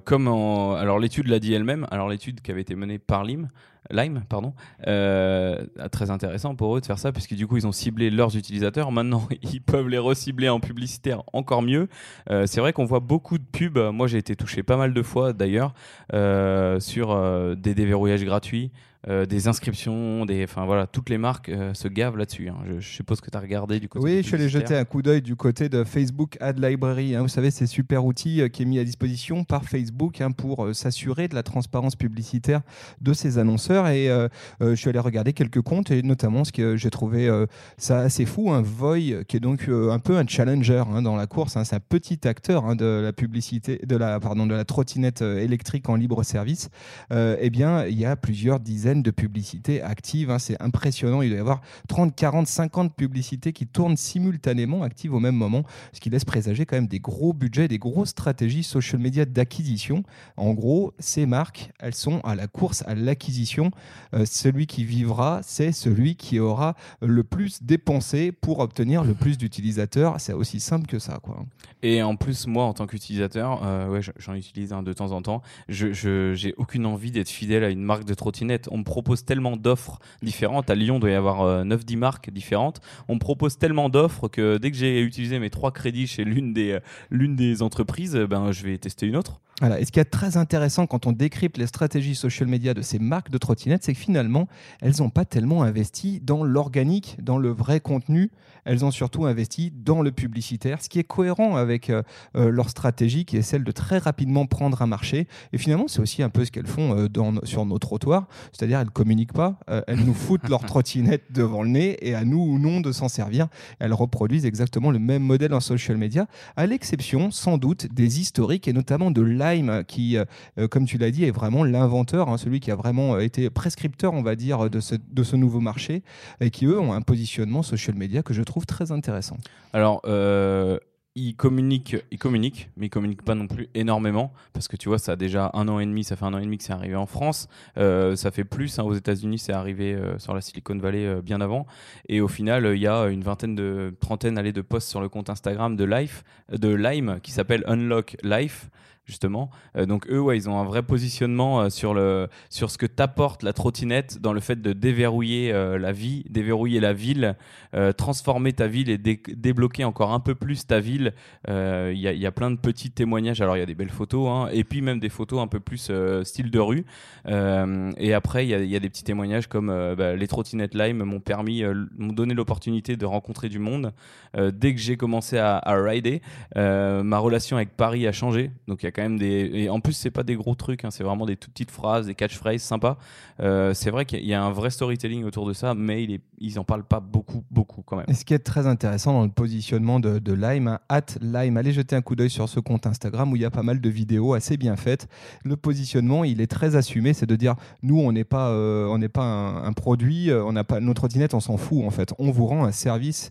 comme 0.05 0.29
alors 0.29 0.99
l'étude 0.99 1.29
l'a 1.29 1.39
dit 1.39 1.53
elle-même, 1.53 1.87
alors 1.91 2.09
l'étude 2.09 2.41
qui 2.47 2.53
avait 2.53 2.61
été 2.61 2.77
menée 2.77 3.01
par 3.01 3.25
Lime, 3.25 3.49
Lime, 3.91 4.23
pardon, 4.29 4.55
euh, 4.87 5.65
très 5.91 6.11
intéressant 6.11 6.55
pour 6.55 6.77
eux 6.77 6.81
de 6.81 6.87
faire 6.87 6.99
ça, 6.99 7.11
puisque 7.11 7.35
du 7.35 7.47
coup 7.49 7.57
ils 7.57 7.67
ont 7.67 7.73
ciblé 7.73 8.09
leurs 8.09 8.37
utilisateurs. 8.37 8.93
Maintenant, 8.93 9.29
ils 9.43 9.61
peuvent 9.61 9.89
les 9.89 9.99
recibler 9.99 10.49
en 10.49 10.61
publicitaire 10.61 11.25
encore 11.33 11.63
mieux. 11.63 11.89
Euh, 12.31 12.47
c'est 12.47 12.61
vrai 12.61 12.73
qu'on 12.73 12.85
voit 12.85 13.01
beaucoup 13.01 13.39
de 13.39 13.45
pubs. 13.45 13.79
Moi, 13.93 14.07
j'ai 14.07 14.19
été 14.19 14.37
touché 14.37 14.63
pas 14.63 14.77
mal 14.77 14.95
de 14.95 15.03
fois 15.03 15.33
d'ailleurs 15.33 15.75
euh, 16.15 16.79
sur 16.79 17.17
des 17.57 17.75
déverrouillages 17.75 18.25
gratuits. 18.25 18.71
Des 19.07 19.49
inscriptions, 19.49 20.27
des, 20.27 20.43
enfin 20.45 20.65
voilà, 20.65 20.87
toutes 20.87 21.11
les 21.11 21.19
marques 21.19 21.51
se 21.75 21.87
gavent 21.89 22.17
là-dessus. 22.17 22.49
Hein. 22.49 22.57
Je, 22.79 22.87
suppose 22.87 23.21
que 23.21 23.31
tu 23.31 23.37
as 23.37 23.41
regardé 23.41 23.79
du 23.79 23.89
côté. 23.89 24.05
Oui, 24.05 24.17
je 24.19 24.23
suis 24.23 24.35
allé 24.35 24.49
jeter 24.49 24.77
un 24.77 24.85
coup 24.85 25.03
d'œil 25.03 25.23
du 25.23 25.37
côté 25.37 25.69
de 25.69 25.85
Facebook 25.85 26.37
Ad 26.41 26.63
Library. 26.63 27.15
Hein. 27.15 27.23
Vous 27.23 27.29
savez, 27.29 27.51
c'est 27.51 27.67
super 27.67 28.05
outil 28.05 28.43
qui 28.51 28.63
est 28.63 28.67
mis 28.67 28.79
à 28.79 28.85
disposition 28.85 29.45
par 29.45 29.65
Facebook 29.65 30.21
hein, 30.21 30.33
pour 30.33 30.75
s'assurer 30.75 31.29
de 31.29 31.35
la 31.35 31.43
transparence 31.43 31.95
publicitaire 31.95 32.63
de 33.01 33.13
ses 33.13 33.39
annonceurs. 33.39 33.87
Et 33.89 34.09
je 34.61 34.75
suis 34.75 34.89
allé 34.89 34.99
regarder 34.99 35.33
quelques 35.33 35.63
comptes 35.63 35.91
et 35.91 36.03
notamment 36.03 36.45
ce 36.45 36.53
que 36.53 36.77
j'ai 36.77 36.91
trouvé 36.91 37.31
ça 37.77 38.01
assez 38.01 38.27
fou, 38.27 38.51
un 38.51 38.63
Voy 38.63 39.25
qui 39.29 39.37
est 39.37 39.41
donc 39.41 39.69
un 39.69 39.99
peu 39.99 40.17
un 40.17 40.27
challenger 40.27 40.83
dans 41.03 41.17
la 41.17 41.27
course. 41.27 41.57
C'est 41.63 41.77
un 41.77 41.81
petit 41.81 42.27
acteur 42.27 42.75
de 42.75 43.01
la 43.05 43.13
publicité, 43.13 43.81
de 43.85 43.97
la 43.97 44.19
pardon, 44.19 44.47
de 44.47 44.55
la 44.55 44.65
trottinette 44.65 45.23
électrique 45.23 45.89
en 45.89 45.95
libre 45.95 46.25
service. 46.25 46.71
eh 47.11 47.51
bien, 47.51 47.87
il 47.87 47.99
y 47.99 48.05
a 48.05 48.17
plusieurs 48.17 48.61
dizaines 48.61 48.96
de 49.03 49.11
publicités 49.11 49.83
actives. 49.83 50.31
Hein. 50.31 50.39
C'est 50.39 50.61
impressionnant. 50.63 51.23
Il 51.23 51.31
doit 51.31 51.39
y 51.39 51.41
avoir 51.41 51.61
30, 51.89 52.15
40, 52.15 52.47
50 52.47 52.95
publicités 52.95 53.53
qui 53.53 53.67
tournent 53.67 53.97
simultanément, 53.97 54.83
actives 54.83 55.15
au 55.15 55.21
même 55.21 55.35
moment, 55.35 55.65
ce 55.93 56.01
qui 56.01 56.11
laisse 56.11 56.25
présager 56.25 56.67
quand 56.67 56.77
même 56.77 56.89
des 56.89 57.01
gros 57.01 57.33
budgets, 57.33 57.69
des 57.69 57.79
grosses 57.79 58.11
stratégies 58.11 58.63
social 58.63 59.01
media 59.01 59.25
d'acquisition. 59.25 60.03
En 60.37 60.53
gros, 60.55 60.95
ces 60.99 61.27
marques, 61.27 61.71
elles 61.79 61.95
sont 61.95 62.21
à 62.21 62.35
la 62.35 62.47
course 62.47 62.83
à 62.87 62.95
l'acquisition. 62.95 63.71
Euh, 64.15 64.25
celui 64.27 64.67
qui 64.67 64.85
vivra, 64.85 65.41
c'est 65.43 65.73
celui 65.73 66.17
qui 66.17 66.39
aura 66.39 66.75
le 67.01 67.25
plus 67.25 67.63
dépensé 67.63 68.33
pour 68.33 68.61
obtenir 68.61 69.05
le 69.05 69.15
plus 69.15 69.39
d'utilisateurs. 69.39 70.21
C'est 70.21 70.33
aussi 70.33 70.61
simple 70.61 70.87
que 70.87 70.99
ça. 70.99 71.19
Quoi. 71.23 71.45
Et 71.83 72.03
en 72.03 72.17
plus, 72.17 72.47
moi, 72.47 72.65
en 72.65 72.73
tant 72.73 72.87
qu'utilisateur, 72.87 73.61
euh, 73.65 74.01
j'en 74.19 74.35
utilise 74.35 74.73
un 74.73 74.83
de 74.83 74.93
temps 74.93 75.13
en 75.13 75.23
temps, 75.23 75.43
je 75.69 75.93
j'ai 76.35 76.55
aucune 76.57 76.87
envie 76.87 77.11
d'être 77.11 77.29
fidèle 77.29 77.65
à 77.65 77.71
une 77.71 77.83
marque 77.83 78.05
de 78.05 78.15
trottinette. 78.15 78.69
On 78.71 78.83
propose 78.87 79.27
tellement 79.27 79.59
d'offres 79.59 79.99
différentes. 80.23 80.71
À 80.71 80.75
Lyon, 80.75 80.97
il 80.97 81.01
doit 81.01 81.11
y 81.11 81.15
avoir 81.15 81.65
9-10 81.65 81.95
euh, 81.95 81.99
marques 81.99 82.31
différentes. 82.31 82.81
On 83.09 83.19
propose 83.19 83.59
tellement 83.59 83.91
d'offres 83.91 84.29
que 84.29 84.57
dès 84.57 84.71
que 84.71 84.79
j'ai 84.79 85.03
utilisé 85.03 85.39
mes 85.39 85.51
trois 85.51 85.73
crédits 85.73 86.07
chez 86.07 86.25
l'une 86.25 86.55
des, 86.55 86.73
euh, 86.73 86.81
l'une 87.11 87.37
des 87.37 87.61
entreprises, 87.61 88.17
ben, 88.17 88.53
je 88.53 88.63
vais 88.65 88.79
tester 88.79 89.07
une 89.07 89.17
autre. 89.17 89.41
Voilà. 89.61 89.81
Et 89.81 89.87
ce 89.87 89.93
qui 89.93 90.01
est 90.01 90.05
très 90.05 90.37
intéressant 90.37 90.87
quand 90.87 91.07
on 91.07 91.13
décrypte 91.13 91.57
les 91.57 91.67
stratégies 91.67 92.15
social 92.15 92.47
media 92.47 92.75
de 92.75 92.83
ces 92.83 92.99
marques 92.99 93.31
de 93.31 93.39
trottinettes, 93.39 93.85
c'est 93.85 93.95
que 93.95 93.99
finalement, 93.99 94.49
elles 94.83 94.97
n'ont 94.99 95.09
pas 95.09 95.25
tellement 95.25 95.63
investi 95.63 96.21
dans 96.21 96.45
l'organique, 96.45 97.17
dans 97.23 97.39
le 97.39 97.49
vrai 97.49 97.81
contenu. 97.81 98.31
Elles 98.67 98.85
ont 98.85 98.91
surtout 98.91 99.25
investi 99.25 99.73
dans 99.75 100.03
le 100.03 100.13
publicitaire, 100.13 100.83
ce 100.83 100.91
qui 100.91 100.99
est 100.99 101.05
cohérent 101.05 101.57
avec 101.57 101.89
euh, 101.89 102.03
euh, 102.37 102.51
leur 102.51 102.69
stratégie 102.69 103.25
qui 103.25 103.39
est 103.39 103.43
celle 103.43 103.65
de 103.65 103.73
très 103.73 103.97
rapidement 103.97 104.45
prendre 104.45 104.83
un 104.83 104.87
marché. 104.87 105.27
Et 105.55 105.59
finalement, 105.59 105.89
c'est 105.89 106.01
aussi 106.01 106.23
un 106.23 106.29
peu 106.29 106.45
ce 106.45 106.51
qu'elles 106.51 106.67
font 106.67 106.95
euh, 106.95 107.09
dans, 107.09 107.33
sur 107.45 107.65
nos 107.65 107.79
trottoirs. 107.79 108.27
C'est-à-dire, 108.53 108.81
elles 108.81 108.87
ne 108.87 108.91
communiquent 108.91 109.33
pas, 109.33 109.59
elles 109.87 110.05
nous 110.05 110.15
foutent 110.15 110.49
leur 110.49 110.61
trottinette 110.67 111.33
devant 111.33 111.63
le 111.63 111.71
nez 111.71 111.97
et 112.07 112.15
à 112.15 112.25
nous 112.25 112.41
ou 112.41 112.59
non 112.59 112.81
de 112.81 112.93
s'en 112.93 113.09
servir. 113.09 113.49
Elles 113.79 113.95
reproduisent 113.95 114.47
exactement 114.47 114.91
le 114.91 114.99
même 114.99 115.23
modèle 115.23 115.55
en 115.55 115.61
social 115.61 115.97
media, 115.97 116.27
à 116.57 116.67
l'exception 116.67 117.31
sans 117.31 117.57
doute 117.57 117.87
des 117.93 118.21
historiques 118.21 118.69
et 118.69 118.73
notamment 118.73 119.11
de 119.11 119.23
la 119.23 119.46
qui, 119.87 120.17
euh, 120.17 120.25
euh, 120.59 120.69
comme 120.69 120.87
tu 120.87 120.99
l'as 120.99 121.11
dit, 121.11 121.25
est 121.25 121.31
vraiment 121.31 121.65
l'inventeur, 121.65 122.29
hein, 122.29 122.39
celui 122.39 122.61
qui 122.61 122.71
a 122.71 122.77
vraiment 122.77 123.15
euh, 123.15 123.21
été 123.21 123.51
prescripteur, 123.51 124.13
on 124.15 124.23
va 124.23 124.37
dire, 124.37 124.71
de 124.71 124.81
ce, 124.81 125.37
nouveau 125.37 125.61
marché, 125.61 126.03
et 126.41 126.51
qui, 126.51 126.67
eux, 126.67 126.79
ont 126.79 126.93
un 126.93 127.03
positionnement 127.03 127.63
social 127.63 127.97
media 127.97 128.23
que 128.23 128.35
je 128.35 128.43
trouve 128.43 128.67
très 128.67 128.93
intéressant. 128.93 129.37
Alors, 129.73 130.03
il 131.19 131.35
communique, 131.35 131.97
il 132.11 132.19
communique, 132.19 132.71
mais 132.77 132.87
il 132.87 132.91
communique 132.91 133.23
pas 133.23 133.35
non 133.35 133.47
plus 133.47 133.69
énormément 133.75 134.35
parce 134.53 134.69
que 134.69 134.77
tu 134.77 134.91
vois, 134.91 134.99
ça 134.99 135.13
a 135.13 135.17
déjà 135.17 135.51
un 135.55 135.67
an 135.69 135.81
et 135.81 135.87
demi, 135.87 136.05
ça 136.05 136.15
fait 136.15 136.27
un 136.27 136.35
an 136.35 136.39
et 136.39 136.45
demi 136.45 136.59
que 136.59 136.65
c'est 136.65 136.75
arrivé 136.75 136.95
en 136.95 137.07
France, 137.07 137.49
ça 137.77 138.31
fait 138.31 138.45
plus. 138.45 138.79
Hein, 138.79 138.85
aux 138.85 138.95
États-Unis, 138.95 139.39
c'est 139.39 139.53
arrivé 139.53 139.99
sur 140.19 140.35
la 140.35 140.43
Silicon 140.43 140.77
Valley 140.77 141.23
bien 141.23 141.41
avant. 141.41 141.67
Et 142.09 142.21
au 142.21 142.29
final, 142.29 142.71
il 142.75 142.81
y 142.81 142.87
a 142.87 143.07
une 143.07 143.23
vingtaine 143.23 143.55
de 143.55 143.95
trentaine 144.01 144.37
allées 144.37 144.53
de 144.53 144.61
posts 144.61 144.89
sur 144.89 145.01
le 145.01 145.09
compte 145.09 145.31
Instagram 145.31 145.75
de 145.77 145.85
Life, 145.85 146.23
de 146.53 146.69
Lime, 146.69 147.19
qui 147.23 147.33
s'appelle 147.33 147.65
Unlock 147.67 148.17
Life 148.23 148.71
justement. 149.07 149.51
Euh, 149.77 149.87
donc 149.87 150.07
eux, 150.11 150.35
ils 150.35 150.51
ont 150.51 150.59
un 150.59 150.65
vrai 150.65 150.83
positionnement 150.83 151.61
euh, 151.61 151.71
sur, 151.71 151.95
le, 151.95 152.29
sur 152.51 152.71
ce 152.71 152.77
que 152.77 152.87
t'apporte 152.87 153.43
la 153.43 153.53
trottinette 153.53 154.21
dans 154.21 154.33
le 154.33 154.41
fait 154.41 154.61
de 154.61 154.73
déverrouiller 154.73 155.53
euh, 155.53 155.79
la 155.79 155.93
vie, 155.93 156.25
déverrouiller 156.29 156.81
la 156.81 156.93
ville, 156.93 157.37
transformer 157.97 158.55
ta 158.55 158.67
ville 158.67 158.89
et 158.89 158.99
débloquer 158.99 159.85
encore 159.85 160.13
un 160.13 160.21
peu 160.21 160.35
plus 160.35 160.67
ta 160.67 160.81
ville. 160.81 161.13
Il 161.47 161.99
y, 161.99 162.27
a 162.27 162.33
plein 162.33 162.51
de 162.51 162.57
petits 162.57 162.91
témoignages. 162.91 163.41
Alors 163.43 163.57
il 163.57 163.61
y 163.61 163.63
a 163.63 163.67
des 163.67 163.75
belles 163.75 163.91
photos, 163.91 164.29
hein, 164.29 164.49
et 164.51 164.65
puis 164.65 164.81
même 164.81 164.99
des 164.99 165.11
photos 165.11 165.41
un 165.41 165.47
peu 165.47 165.61
plus 165.61 165.93
style 166.23 166.51
de 166.51 166.59
rue. 166.59 166.85
et 167.27 168.15
après, 168.15 168.47
il 168.47 168.49
y, 168.49 168.67
y, 168.69 168.77
a 168.77 168.81
des 168.81 168.89
petits 168.89 169.05
témoignages 169.05 169.47
comme 169.47 169.67
bah, 169.67 170.17
les 170.17 170.27
trottinettes 170.27 170.75
Lime 170.75 171.05
m'ont 171.05 171.21
permis, 171.21 171.63
m'ont 171.99 172.13
donné 172.13 172.33
l'opportunité 172.35 172.97
de 172.97 173.05
rencontrer 173.05 173.49
du 173.49 173.59
monde. 173.59 173.93
dès 174.35 174.75
que 174.75 174.81
j'ai 174.81 174.97
commencé 174.97 175.37
à, 175.37 175.59
à 175.59 175.75
rider, 175.77 176.23
ma 176.55 177.19
relation 177.19 177.57
avec 177.57 177.77
Paris 177.77 178.07
a 178.07 178.13
changé. 178.13 178.51
Donc 178.67 178.83
il 178.83 178.87
y 178.87 178.89
a 178.89 178.96
quand 178.97 179.03
même 179.03 179.19
des. 179.19 179.51
Et 179.53 179.69
en 179.69 179.81
plus, 179.81 179.93
c'est 179.93 180.11
pas 180.11 180.23
des 180.23 180.35
gros 180.35 180.55
trucs, 180.55 180.85
hein, 180.85 180.91
c'est 180.91 181.05
vraiment 181.05 181.27
des 181.27 181.37
toutes 181.37 181.53
petites 181.53 181.71
phrases, 181.71 182.07
des 182.07 182.15
catchphrases 182.15 182.63
sympas. 182.63 182.97
Euh, 183.41 183.75
c'est 183.75 183.91
vrai 183.91 184.07
qu'il 184.07 184.25
y 184.25 184.33
a 184.33 184.43
un 184.43 184.51
vrai 184.51 184.71
storytelling 184.71 185.25
autour 185.25 185.47
de 185.47 185.53
ça, 185.53 185.75
mais 185.75 186.21
ils 186.39 186.59
en 186.59 186.65
parlent 186.65 186.85
pas 186.85 187.01
beaucoup, 187.01 187.45
beaucoup 187.51 187.83
quand 187.83 187.97
même. 187.97 188.07
Et 188.09 188.15
ce 188.15 188.25
qui 188.25 188.33
est 188.33 188.39
très 188.39 188.67
intéressant 188.67 189.13
dans 189.13 189.25
le 189.25 189.31
positionnement 189.31 190.01
de, 190.01 190.33
Lime, 190.33 190.79
hein, 190.89 191.01
Lime, 191.21 191.57
allez 191.59 191.73
jeter 191.73 191.95
un 191.95 192.01
coup 192.01 192.17
d'œil 192.17 192.31
sur 192.31 192.49
ce 192.49 192.59
compte 192.59 192.87
Instagram 192.87 193.31
où 193.33 193.37
il 193.37 193.43
y 193.43 193.45
a 193.45 193.51
pas 193.51 193.63
mal 193.63 193.81
de 193.81 193.89
vidéos 193.91 194.33
assez 194.33 194.57
bien 194.57 194.77
faites. 194.77 195.09
Le 195.45 195.57
positionnement, 195.57 196.25
il 196.25 196.41
est 196.41 196.47
très 196.47 196.75
assumé, 196.75 197.13
c'est 197.13 197.27
de 197.27 197.37
dire 197.37 197.55
nous, 197.83 197.99
on 197.99 198.13
n'est 198.13 198.25
pas, 198.25 198.49
euh, 198.49 198.87
on 198.87 198.99
n'est 198.99 199.11
pas 199.11 199.25
un, 199.25 199.73
produit, 199.73 200.31
euh, 200.31 200.43
on 200.45 200.53
n'a 200.53 200.65
pas 200.65 200.81
notre 200.81 201.03
trottinette, 201.03 201.35
on 201.35 201.41
s'en 201.41 201.59
fout 201.59 201.85
en 201.85 201.91
fait. 201.91 202.15
On 202.19 202.31
vous 202.31 202.47
rend 202.47 202.65
un 202.65 202.73
service 202.73 203.31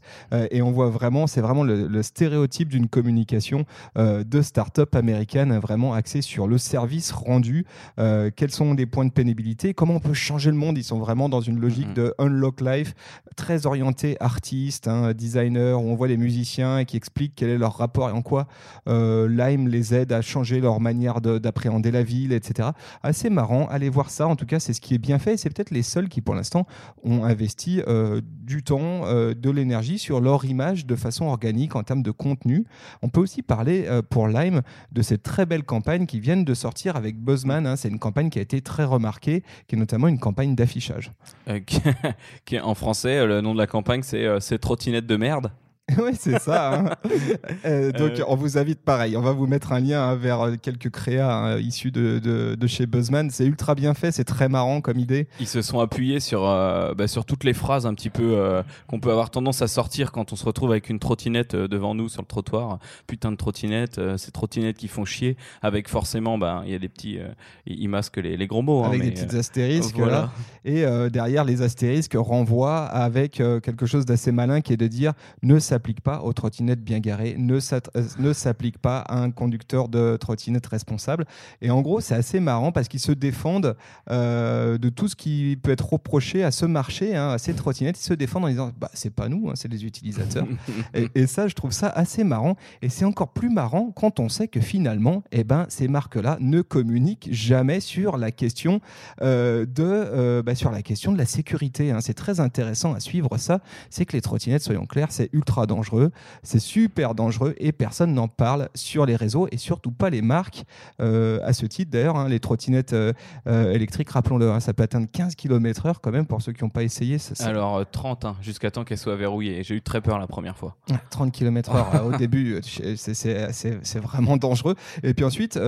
et 0.52 0.62
on 0.62 0.72
voit 0.72 0.90
vraiment, 0.90 1.26
c'est 1.26 1.42
vraiment 1.42 1.64
le, 1.64 1.88
le 1.88 2.04
stéréotype 2.04 2.70
d'une 2.70 2.88
communication 2.88 3.66
de 3.96 4.42
start-up 4.42 4.96
américaine 4.96 5.55
vraiment 5.60 5.94
axé 5.94 6.22
sur 6.22 6.48
le 6.48 6.57
service 6.57 7.12
rendu, 7.12 7.66
euh, 8.00 8.30
quels 8.36 8.52
sont 8.52 8.74
les 8.74 8.86
points 8.86 9.06
de 9.06 9.12
pénibilité, 9.12 9.74
comment 9.74 9.96
on 9.96 10.00
peut 10.00 10.13
changer 10.13 10.52
le 10.52 10.57
monde? 10.57 10.78
Ils 10.78 10.84
sont 10.84 11.00
vraiment 11.00 11.30
dans 11.30 11.42
une 11.42 11.60
logique 11.60 11.90
mhm. 11.90 11.94
de 11.94 12.13
unlock 12.19 12.62
life, 12.62 12.94
très 13.36 13.66
orienté 13.66 14.18
artiste, 14.19 14.88
hein, 14.88 15.13
designer, 15.13 15.81
où 15.81 15.88
on 15.88 15.96
voit 15.96 16.07
les 16.07 16.18
musiciens 16.18 16.86
qui 16.86 16.98
expliquent 16.98 17.34
quel 17.36 17.50
est 17.50 17.57
leur 17.57 17.78
rapport 17.78 18.10
et 18.10 18.12
en 18.12 18.22
quoi 18.22 18.48
euh, 18.88 19.28
Lime 19.28 19.68
les 19.68 19.94
aide 19.94 20.12
à 20.12 20.22
changer 20.22 20.60
leur 20.60 20.80
manière 20.80 21.22
d'appréhender 21.22 21.92
la 21.92 22.04
ville, 22.04 22.34
etc. 22.34 22.69
Assez 23.04 23.30
marrant, 23.30 23.68
allez 23.68 23.90
voir 23.90 24.10
ça. 24.10 24.28
En 24.28 24.36
tout 24.36 24.46
cas, 24.46 24.60
c'est 24.60 24.74
ce 24.74 24.81
qui 24.81 24.94
est 24.94 25.00
bien 25.00 25.19
fait. 25.19 25.38
C'est 25.38 25.50
peut-être 25.50 25.72
les 25.72 25.84
seuls 25.84 26.10
qui, 26.10 26.22
pour 26.22 26.36
l'instant, 26.36 26.66
ont 27.04 27.24
investi 27.24 27.81
euh, 27.88 28.22
du 28.24 28.63
temps, 28.63 29.04
de 29.06 29.50
l'énergie 29.50 29.98
sur 29.98 30.19
leur 30.19 30.45
image 30.45 30.85
de 30.85 30.95
façon 30.95 31.26
organique 31.26 31.76
en 31.76 31.83
termes 31.83 32.04
de 32.04 32.12
contenu. 32.12 32.66
On 33.02 33.09
peut 33.09 33.21
aussi 33.21 33.42
parler 33.42 33.88
pour 34.09 34.28
Lime 34.28 34.62
de 34.92 35.02
cette 35.02 35.24
très 35.24 35.44
belles 35.45 35.64
campagnes 35.64 36.06
qui 36.06 36.19
viennent 36.19 36.45
de 36.45 36.54
sortir 36.54 36.95
avec 36.95 37.18
Buzzman. 37.18 37.66
Hein. 37.66 37.75
C'est 37.75 37.90
une 37.90 37.99
campagne 37.99 38.30
qui 38.30 38.40
a 38.40 38.42
été 38.42 38.61
très 38.61 38.83
remarquée, 38.83 39.44
qui 39.68 39.75
est 39.75 39.78
notamment 39.78 40.07
une 40.07 40.19
campagne 40.19 40.56
d'affichage. 40.56 41.11
Euh, 41.47 41.59
qui, 42.45 42.59
en 42.59 42.75
français, 42.75 43.18
euh, 43.19 43.25
le 43.25 43.42
nom 43.42 43.54
de 43.54 43.59
la 43.59 43.68
campagne, 43.68 44.04
c'est 44.04 44.25
euh, 44.25 44.40
trottinette 44.57 45.06
de 45.06 45.16
merde. 45.16 45.52
oui, 46.01 46.11
c'est 46.18 46.39
ça. 46.39 46.73
Hein. 46.73 46.89
Euh, 47.65 47.92
donc, 47.92 48.19
euh. 48.19 48.23
on 48.27 48.35
vous 48.35 48.57
invite 48.57 48.81
pareil. 48.81 49.18
On 49.18 49.21
va 49.21 49.31
vous 49.31 49.47
mettre 49.47 49.71
un 49.71 49.80
lien 49.80 50.01
hein, 50.01 50.15
vers 50.15 50.42
euh, 50.42 50.56
quelques 50.61 50.89
créas 50.89 51.33
hein, 51.33 51.57
issus 51.57 51.92
de, 51.92 52.19
de, 52.19 52.68
chez 52.68 52.85
Buzzman. 52.85 53.30
C'est 53.31 53.45
ultra 53.45 53.75
bien 53.75 53.94
fait, 53.94 54.11
c'est 54.11 54.23
très 54.23 54.49
marrant 54.49 54.81
comme 54.81 54.99
idée. 54.99 55.27
Ils 55.39 55.47
se 55.47 55.61
sont 55.61 55.80
appuyés 55.80 56.19
sur, 56.19 56.42
bah, 56.42 57.07
sur 57.07 57.25
toutes 57.25 57.44
les 57.44 57.54
phrases 57.54 57.85
un 57.85 57.94
petit 57.94 58.09
peu 58.09 58.63
qu'on 58.87 58.99
peut 58.99 59.11
avoir 59.11 59.30
tendance 59.30 59.61
à 59.61 59.68
sortir 59.68 60.11
quand 60.11 60.33
on 60.33 60.35
se 60.35 60.45
retrouve 60.45 60.71
avec 60.71 60.89
une 60.89 60.99
trottinette 60.99 61.56
devant 61.56 61.95
nous 61.95 62.09
sur 62.09 62.21
le 62.21 62.27
trottoir. 62.27 62.80
Putain 63.07 63.31
de 63.31 63.37
trottinette, 63.37 63.99
ces 64.18 64.31
trottinettes 64.31 64.77
qui 64.77 64.87
font 64.87 65.06
chier. 65.06 65.37
Avec 65.61 65.87
forcément, 65.89 66.37
bah, 66.37 66.63
il 66.65 66.71
y 66.71 66.75
a 66.75 66.80
des 66.80 66.89
petits. 66.89 67.19
ils 67.65 67.89
masquent 67.89 68.18
les, 68.18 68.37
les 68.37 68.47
gros 68.47 68.61
mots. 68.61 68.83
Avec 68.83 69.01
des 69.01 69.11
petites 69.11 69.33
astérisques. 69.33 69.97
Voilà. 69.97 70.31
Et 70.65 70.85
derrière 71.11 71.44
les 71.45 71.61
astérisques 71.61 72.15
renvoient 72.18 72.85
avec 72.85 73.33
quelque 73.33 73.85
chose 73.85 74.06
d'assez 74.06 74.31
malin 74.31 74.61
qui 74.61 74.73
est 74.73 74.77
de 74.77 74.87
dire 74.87 75.13
ne 75.42 75.59
s'applique 75.76 76.00
pas 76.00 76.22
aux 76.22 76.32
trottinettes 76.32 76.84
bien 76.84 77.00
garées, 77.00 77.36
ne 77.38 77.60
s'applique 77.60 78.78
pas 78.78 79.00
à 79.00 79.18
un 79.20 79.30
conducteur 79.30 79.90
de 79.90 80.16
trottinette 80.16 80.66
responsable. 80.68 81.26
Et 81.62 81.70
en 81.70 81.82
gros, 81.82 82.00
c'est 82.00 82.16
assez 82.16 82.40
marrant 82.40 82.72
parce 82.72 82.88
qu'ils 82.88 83.02
se 83.02 83.12
défendent 83.12 83.76
euh, 84.10 84.78
de 84.78 84.90
tout 84.90 85.10
ce 85.10 85.18
qui 85.18 85.58
peut 85.62 85.72
être 85.72 85.94
reproché 85.94 86.44
à 86.44 86.52
ce 86.52 86.66
marché, 86.66 87.16
hein, 87.16 87.32
à 87.32 87.38
ces 87.38 87.54
trottinettes. 87.54 88.00
Ils 88.00 88.06
se 88.06 88.14
défendent 88.14 88.46
en 88.46 88.50
disant 88.50 88.72
bah, 88.80 88.90
c'est 88.94 89.14
pas 89.14 89.28
nous, 89.28 89.50
hein, 89.50 89.54
c'est 89.56 89.68
les 89.68 89.84
utilisateurs. 89.84 90.48
et, 90.94 91.28
ça, 91.28 91.50
je 91.50 91.56
trouve 91.56 91.72
ça 91.72 91.90
assez 91.90 92.24
marrant. 92.24 92.56
Et 92.82 92.88
c'est 92.88 93.06
encore 93.06 93.34
plus 93.34 93.50
marrant 93.50 93.92
quand 93.94 94.22
on 94.22 94.30
sait 94.30 94.48
que 94.48 94.62
finalement, 94.62 95.24
eh 95.34 95.44
ben, 95.44 95.66
ces 95.68 95.90
marques-là 95.90 96.38
ne 96.40 96.62
communiquent 96.62 97.28
jamais 97.32 97.82
sur 97.82 98.18
la 98.18 98.32
question, 98.32 98.80
euh, 99.22 99.66
de, 99.66 99.84
euh, 99.84 100.42
bah, 100.42 100.56
sur 100.56 100.72
la 100.72 100.82
question 100.82 101.12
de 101.12 101.18
la 101.18 101.26
sécurité. 101.26 101.92
Hein. 101.92 102.00
C'est 102.00 102.14
très 102.14 102.40
intéressant 102.40 102.94
à 102.94 103.02
suivre 103.02 103.38
ça. 103.38 103.60
C'est 103.90 104.06
que 104.06 104.14
les 104.14 104.22
trottinettes, 104.22 104.64
soyons 104.64 104.86
clairs, 104.86 105.12
c'est 105.12 105.30
ultra 105.34 105.65
ultra 105.66 105.76
dangereux. 105.76 106.12
C'est 106.44 106.60
super 106.60 107.16
dangereux 107.16 107.56
et 107.57 107.72
personne 107.72 108.14
n'en 108.14 108.28
parle 108.28 108.69
sur 108.76 109.06
les 109.06 109.16
réseaux 109.16 109.48
et 109.52 109.57
surtout 109.57 109.92
pas 109.92 110.10
les 110.10 110.22
marques. 110.22 110.64
Euh, 111.02 111.40
à 111.44 111.54
ce 111.54 111.66
titre, 111.66 111.92
d'ailleurs, 111.92 112.18
hein, 112.18 112.30
les 112.30 112.40
trottinettes 112.40 112.94
euh, 112.94 113.14
euh, 113.48 113.72
électriques, 113.74 114.10
rappelons-le, 114.10 114.52
hein, 114.52 114.60
ça 114.60 114.74
peut 114.74 114.84
atteindre 114.84 115.07
15 115.12 115.36
km/h 115.36 115.95
quand 116.02 116.12
même 116.12 116.26
pour 116.26 116.42
ceux 116.42 116.54
qui 116.54 116.64
n'ont 116.64 116.69
pas 116.69 116.84
essayé. 116.84 117.18
Ça, 117.18 117.36
ça- 117.36 117.48
Alors, 117.48 117.78
euh, 117.78 117.84
30, 117.92 118.26
hein, 118.26 118.36
jusqu'à 118.42 118.72
temps 118.72 118.84
qu'elle 118.84 118.98
soit 118.98 119.16
verrouillée. 119.16 119.64
J'ai 119.64 119.76
eu 119.76 119.81
très 119.81 120.02
peur 120.02 120.19
la 120.19 120.28
première 120.28 120.57
fois. 120.57 120.76
Ah, 120.92 121.00
30 121.10 121.31
km/h 121.31 122.04
au 122.06 122.12
début, 122.18 122.60
c'est- 122.64 124.00
vraiment 124.00 124.38
dangereux. 124.38 124.76
Et 125.04 125.14
puis 125.14 125.26
ensuite, 125.26 125.60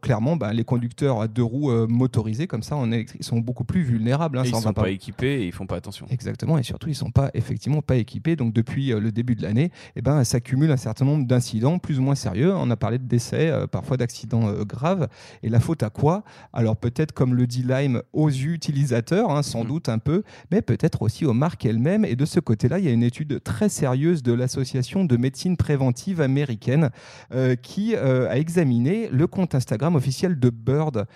clairement, 0.00 0.36
bah, 0.36 0.52
les 0.52 0.64
conducteurs 0.64 1.20
à 1.20 1.28
deux 1.28 1.42
roues 1.42 1.70
motorisés 1.88 2.46
comme 2.46 2.62
ça 2.62 2.76
en 2.76 2.90
électrique 2.92 3.24
sont 3.24 3.38
beaucoup 3.40 3.64
plus 3.64 3.82
vulnérables. 3.82 4.40
ils 4.44 4.54
on 4.54 4.60
sont 4.60 4.72
pas 4.72 4.90
équipés 4.90 5.42
et 5.42 5.46
ils 5.46 5.52
font 5.52 5.66
pas 5.66 5.76
attention. 5.76 6.06
Exactement, 6.10 6.58
et 6.58 6.62
surtout 6.62 6.88
ils 6.88 6.94
sont 6.94 7.10
pas 7.10 7.30
effectivement 7.34 7.82
pas 7.82 7.96
équipés. 7.96 8.36
Donc 8.36 8.52
depuis 8.52 8.88
le 8.88 9.12
début 9.12 9.34
de 9.34 9.41
l'année, 9.42 9.70
eh 9.96 10.02
ben 10.02 10.24
s'accumule 10.24 10.70
un 10.70 10.76
certain 10.76 11.04
nombre 11.04 11.26
d'incidents 11.26 11.78
plus 11.78 11.98
ou 11.98 12.02
moins 12.02 12.14
sérieux. 12.14 12.54
On 12.54 12.70
a 12.70 12.76
parlé 12.76 12.98
de 12.98 13.04
décès, 13.04 13.50
euh, 13.50 13.66
parfois 13.66 13.96
d'accidents 13.96 14.48
euh, 14.48 14.64
graves. 14.64 15.08
Et 15.42 15.48
la 15.48 15.60
faute 15.60 15.82
à 15.82 15.90
quoi? 15.90 16.24
Alors 16.52 16.76
peut-être 16.76 17.12
comme 17.12 17.34
le 17.34 17.46
dit 17.46 17.62
Lime 17.62 18.02
aux 18.12 18.30
utilisateurs, 18.30 19.30
hein, 19.30 19.42
sans 19.42 19.62
Mhm. 19.62 19.68
doute 19.68 19.88
un 19.88 19.98
peu, 19.98 20.22
mais 20.50 20.62
peut-être 20.62 21.02
aussi 21.02 21.24
aux 21.26 21.32
marques 21.32 21.64
elles-mêmes. 21.66 22.04
Et 22.04 22.16
de 22.16 22.24
ce 22.24 22.40
côté-là, 22.40 22.78
il 22.78 22.84
y 22.84 22.88
a 22.88 22.92
une 22.92 23.02
étude 23.02 23.42
très 23.42 23.68
sérieuse 23.68 24.22
de 24.22 24.32
l'association 24.32 25.04
de 25.04 25.16
médecine 25.16 25.56
préventive 25.56 26.20
américaine 26.20 26.90
euh, 27.32 27.56
qui 27.56 27.94
a 27.96 28.36
examiné 28.36 29.08
le 29.10 29.26
compte 29.26 29.54
Instagram 29.54 29.96
officiel 29.96 30.38
de 30.38 30.50
Bird, 30.50 31.06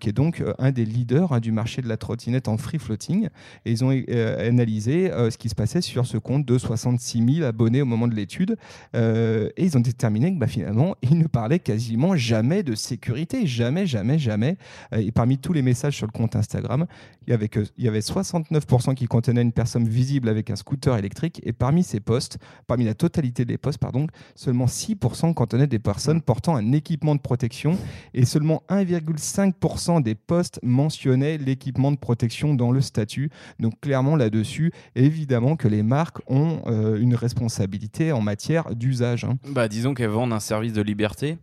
qui 0.00 0.08
est 0.08 0.12
donc 0.12 0.42
un 0.58 0.70
des 0.70 0.84
leaders 0.84 1.32
hein, 1.32 1.40
du 1.40 1.52
marché 1.52 1.82
de 1.82 1.88
la 1.88 1.96
trottinette 1.96 2.48
en 2.48 2.56
free 2.56 2.78
floating. 2.78 3.28
Et 3.64 3.72
ils 3.72 3.84
ont 3.84 3.90
analysé 3.90 5.10
ce 5.30 5.36
qui 5.36 5.48
se 5.48 5.54
passait 5.54 5.80
sur 5.80 6.06
ce 6.06 6.18
compte 6.18 6.44
de 6.46 6.58
66 6.58 7.34
000 7.36 7.46
abonnés 7.46 7.71
au 7.80 7.86
moment 7.86 8.08
de 8.08 8.14
l'étude. 8.14 8.56
Euh, 8.94 9.48
et 9.56 9.64
ils 9.64 9.76
ont 9.76 9.80
déterminé 9.80 10.32
que 10.32 10.38
bah, 10.38 10.46
finalement, 10.46 10.96
ils 11.02 11.18
ne 11.18 11.26
parlaient 11.26 11.58
quasiment 11.58 12.16
jamais 12.16 12.62
de 12.62 12.74
sécurité. 12.74 13.46
Jamais, 13.46 13.86
jamais, 13.86 14.18
jamais. 14.18 14.56
Euh, 14.92 14.98
et 14.98 15.12
parmi 15.12 15.38
tous 15.38 15.52
les 15.52 15.62
messages 15.62 15.96
sur 15.96 16.06
le 16.06 16.12
compte 16.12 16.36
Instagram, 16.36 16.86
il 17.26 17.30
y 17.30 17.34
avait, 17.34 17.48
que, 17.48 17.60
il 17.78 17.84
y 17.84 17.88
avait 17.88 18.00
69% 18.00 18.94
qui 18.94 19.06
contenaient 19.06 19.42
une 19.42 19.52
personne 19.52 19.88
visible 19.88 20.28
avec 20.28 20.50
un 20.50 20.56
scooter 20.56 20.96
électrique. 20.96 21.40
Et 21.44 21.52
parmi 21.52 21.82
ces 21.82 22.00
posts, 22.00 22.38
parmi 22.66 22.84
la 22.84 22.94
totalité 22.94 23.44
des 23.44 23.58
posts, 23.58 23.78
pardon, 23.78 24.06
seulement 24.34 24.66
6% 24.66 25.34
contenaient 25.34 25.66
des 25.66 25.78
personnes 25.78 26.20
portant 26.20 26.56
un 26.56 26.72
équipement 26.72 27.14
de 27.14 27.20
protection. 27.20 27.78
Et 28.14 28.24
seulement 28.24 28.62
1,5% 28.68 30.02
des 30.02 30.14
posts 30.14 30.58
mentionnaient 30.62 31.38
l'équipement 31.38 31.92
de 31.92 31.96
protection 31.96 32.54
dans 32.54 32.72
le 32.72 32.80
statut. 32.80 33.30
Donc 33.58 33.80
clairement 33.80 34.16
là-dessus, 34.16 34.72
évidemment 34.94 35.56
que 35.56 35.68
les 35.68 35.82
marques 35.82 36.18
ont 36.26 36.62
euh, 36.66 36.98
une 36.98 37.14
responsabilité 37.14 37.61
en 38.12 38.20
matière 38.20 38.74
d'usage. 38.74 39.24
hein. 39.24 39.36
Bah, 39.48 39.68
disons 39.68 39.94
qu'elles 39.94 40.08
vendent 40.10 40.32
un 40.32 40.40
service 40.40 40.72
de 40.72 40.82
liberté 40.82 41.38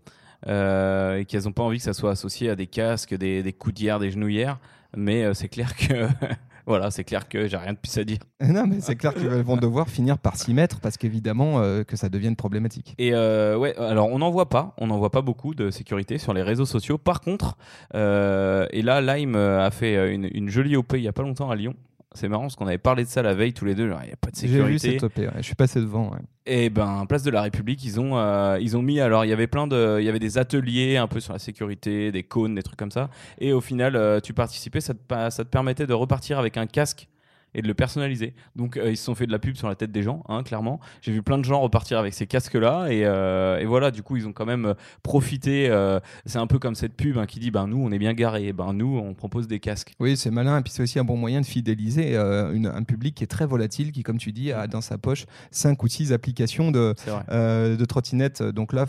euh, 0.47 1.17
et 1.17 1.25
qu'elles 1.25 1.43
n'ont 1.43 1.51
pas 1.51 1.63
envie 1.63 1.77
que 1.77 1.83
ça 1.83 1.93
soit 1.93 2.11
associé 2.11 2.49
à 2.49 2.55
des 2.55 2.67
casques, 2.67 3.13
des, 3.15 3.43
des 3.43 3.53
coudières, 3.53 3.99
des 3.99 4.11
genouillères. 4.11 4.59
Mais 4.95 5.23
euh, 5.23 5.33
c'est 5.33 5.49
clair 5.49 5.75
que. 5.75 6.07
voilà, 6.65 6.89
c'est 6.91 7.03
clair 7.03 7.27
que 7.27 7.47
j'ai 7.47 7.57
rien 7.57 7.73
de 7.73 7.77
plus 7.77 7.95
à 7.97 8.03
dire. 8.03 8.17
Non, 8.41 8.65
mais 8.65 8.77
c'est 8.79 8.95
clair 8.95 9.13
qu'ils 9.13 9.27
vont 9.27 9.57
devoir 9.57 9.89
finir 9.89 10.17
par 10.17 10.35
s'y 10.37 10.53
mettre 10.53 10.79
parce 10.79 10.97
qu'évidemment 10.97 11.59
euh, 11.59 11.83
que 11.83 11.95
ça 11.95 12.09
devienne 12.09 12.35
problématique. 12.35 12.95
Et 12.97 13.13
euh, 13.13 13.57
ouais, 13.57 13.75
alors 13.77 14.07
on 14.07 14.19
n'en 14.19 14.31
voit 14.31 14.49
pas, 14.49 14.73
on 14.77 14.87
n'en 14.87 14.97
voit 14.97 15.11
pas 15.11 15.21
beaucoup 15.21 15.53
de 15.53 15.69
sécurité 15.71 16.17
sur 16.17 16.33
les 16.33 16.41
réseaux 16.41 16.65
sociaux. 16.65 16.97
Par 16.97 17.21
contre, 17.21 17.57
euh, 17.95 18.65
et 18.71 18.81
là, 18.81 19.01
Lime 19.01 19.35
a 19.35 19.69
fait 19.71 20.13
une, 20.13 20.29
une 20.33 20.49
jolie 20.49 20.75
OP 20.75 20.93
il 20.95 21.01
y 21.03 21.07
a 21.07 21.13
pas 21.13 21.21
longtemps 21.23 21.51
à 21.51 21.55
Lyon. 21.55 21.75
C'est 22.15 22.27
marrant 22.27 22.43
parce 22.43 22.55
qu'on 22.55 22.65
avait 22.65 22.79
parlé 22.79 23.03
de 23.03 23.09
ça 23.09 23.21
la 23.21 23.35
veille 23.35 23.53
tous 23.53 23.65
les 23.65 23.75
deux. 23.75 23.83
Il 23.83 24.07
n'y 24.07 24.11
a 24.13 24.15
pas 24.19 24.31
de 24.31 24.35
J'ai 24.35 24.47
vu 24.47 24.79
sécurité. 24.79 24.91
cette 24.93 25.03
OP, 25.03 25.17
ouais. 25.17 25.29
je 25.37 25.41
suis 25.43 25.53
passé 25.55 25.79
devant. 25.79 26.09
ouais. 26.11 26.17
Et 26.47 26.71
ben, 26.71 27.05
place 27.07 27.21
de 27.21 27.29
la 27.29 27.43
République, 27.43 27.83
ils 27.83 27.99
ont, 27.99 28.17
euh, 28.17 28.57
ils 28.59 28.75
ont 28.75 28.81
mis. 28.81 28.99
Alors, 28.99 29.25
il 29.25 29.27
y 29.29 29.33
avait 29.33 29.45
plein 29.45 29.67
de, 29.67 29.97
il 29.99 30.05
y 30.05 30.09
avait 30.09 30.17
des 30.19 30.39
ateliers 30.39 30.97
un 30.97 31.07
peu 31.07 31.19
sur 31.19 31.33
la 31.33 31.39
sécurité, 31.39 32.11
des 32.11 32.23
cônes, 32.23 32.55
des 32.55 32.63
trucs 32.63 32.79
comme 32.79 32.89
ça. 32.89 33.09
Et 33.37 33.53
au 33.53 33.61
final, 33.61 33.95
euh, 33.95 34.19
tu 34.19 34.33
participais, 34.33 34.81
ça 34.81 34.95
te, 34.95 34.99
ça 35.29 35.43
te 35.43 35.49
permettait 35.49 35.85
de 35.85 35.93
repartir 35.93 36.39
avec 36.39 36.57
un 36.57 36.65
casque 36.65 37.07
et 37.53 37.61
de 37.61 37.67
le 37.67 37.73
personnaliser. 37.73 38.33
Donc, 38.55 38.77
euh, 38.77 38.91
ils 38.91 38.97
se 38.97 39.03
sont 39.03 39.15
fait 39.15 39.25
de 39.27 39.31
la 39.31 39.39
pub 39.39 39.55
sur 39.55 39.67
la 39.67 39.75
tête 39.75 39.91
des 39.91 40.03
gens, 40.03 40.23
hein, 40.29 40.43
clairement. 40.43 40.79
J'ai 41.01 41.11
vu 41.11 41.21
plein 41.23 41.37
de 41.37 41.43
gens 41.45 41.59
repartir 41.61 41.97
avec 41.99 42.13
ces 42.13 42.27
casques-là. 42.27 42.87
Et, 42.91 43.05
euh, 43.05 43.57
et 43.59 43.65
voilà, 43.65 43.91
du 43.91 44.03
coup, 44.03 44.17
ils 44.17 44.27
ont 44.27 44.33
quand 44.33 44.45
même 44.45 44.65
euh, 44.65 44.73
profité. 45.03 45.69
euh, 45.69 45.99
c'est 46.25 46.37
un 46.37 46.47
peu 46.47 46.59
comme 46.59 46.75
cette 46.75 46.93
pub 46.95 47.17
hein, 47.17 47.25
qui 47.25 47.39
dit 47.39 47.51
ben, 47.51 47.67
nous, 47.67 47.77
on 47.83 47.91
est 47.91 47.99
bien 47.99 48.13
garés. 48.13 48.53
Ben, 48.53 48.73
nous, 48.73 48.97
on 48.97 49.13
propose 49.13 49.47
des 49.47 49.59
casques. 49.59 49.93
Oui, 49.99 50.15
c'est 50.17 50.31
malin. 50.31 50.59
Et 50.59 50.61
puis 50.61 50.71
c'est 50.71 50.83
aussi 50.83 50.99
un 50.99 51.03
bon 51.03 51.17
moyen 51.17 51.41
de 51.41 51.45
fidéliser 51.45 52.15
une- 52.15 52.67
un 52.67 52.83
public 52.83 53.15
qui 53.15 53.23
est 53.23 53.27
très 53.27 53.45
volatile, 53.45 53.91
qui, 53.91 54.03
comme 54.03 54.17
tu 54.17 54.31
dis, 54.31 54.51
a 54.51 54.67
dans 54.67 54.81
sa 54.81 54.97
poche 54.97 55.25
5 55.51 55.81
ou 55.83 55.87
6 55.87 56.13
applications 56.13 56.71
de, 56.71 56.93
de 57.29 57.85
trottinette. 57.85 58.43
Donc 58.43 58.73
là, 58.73 58.85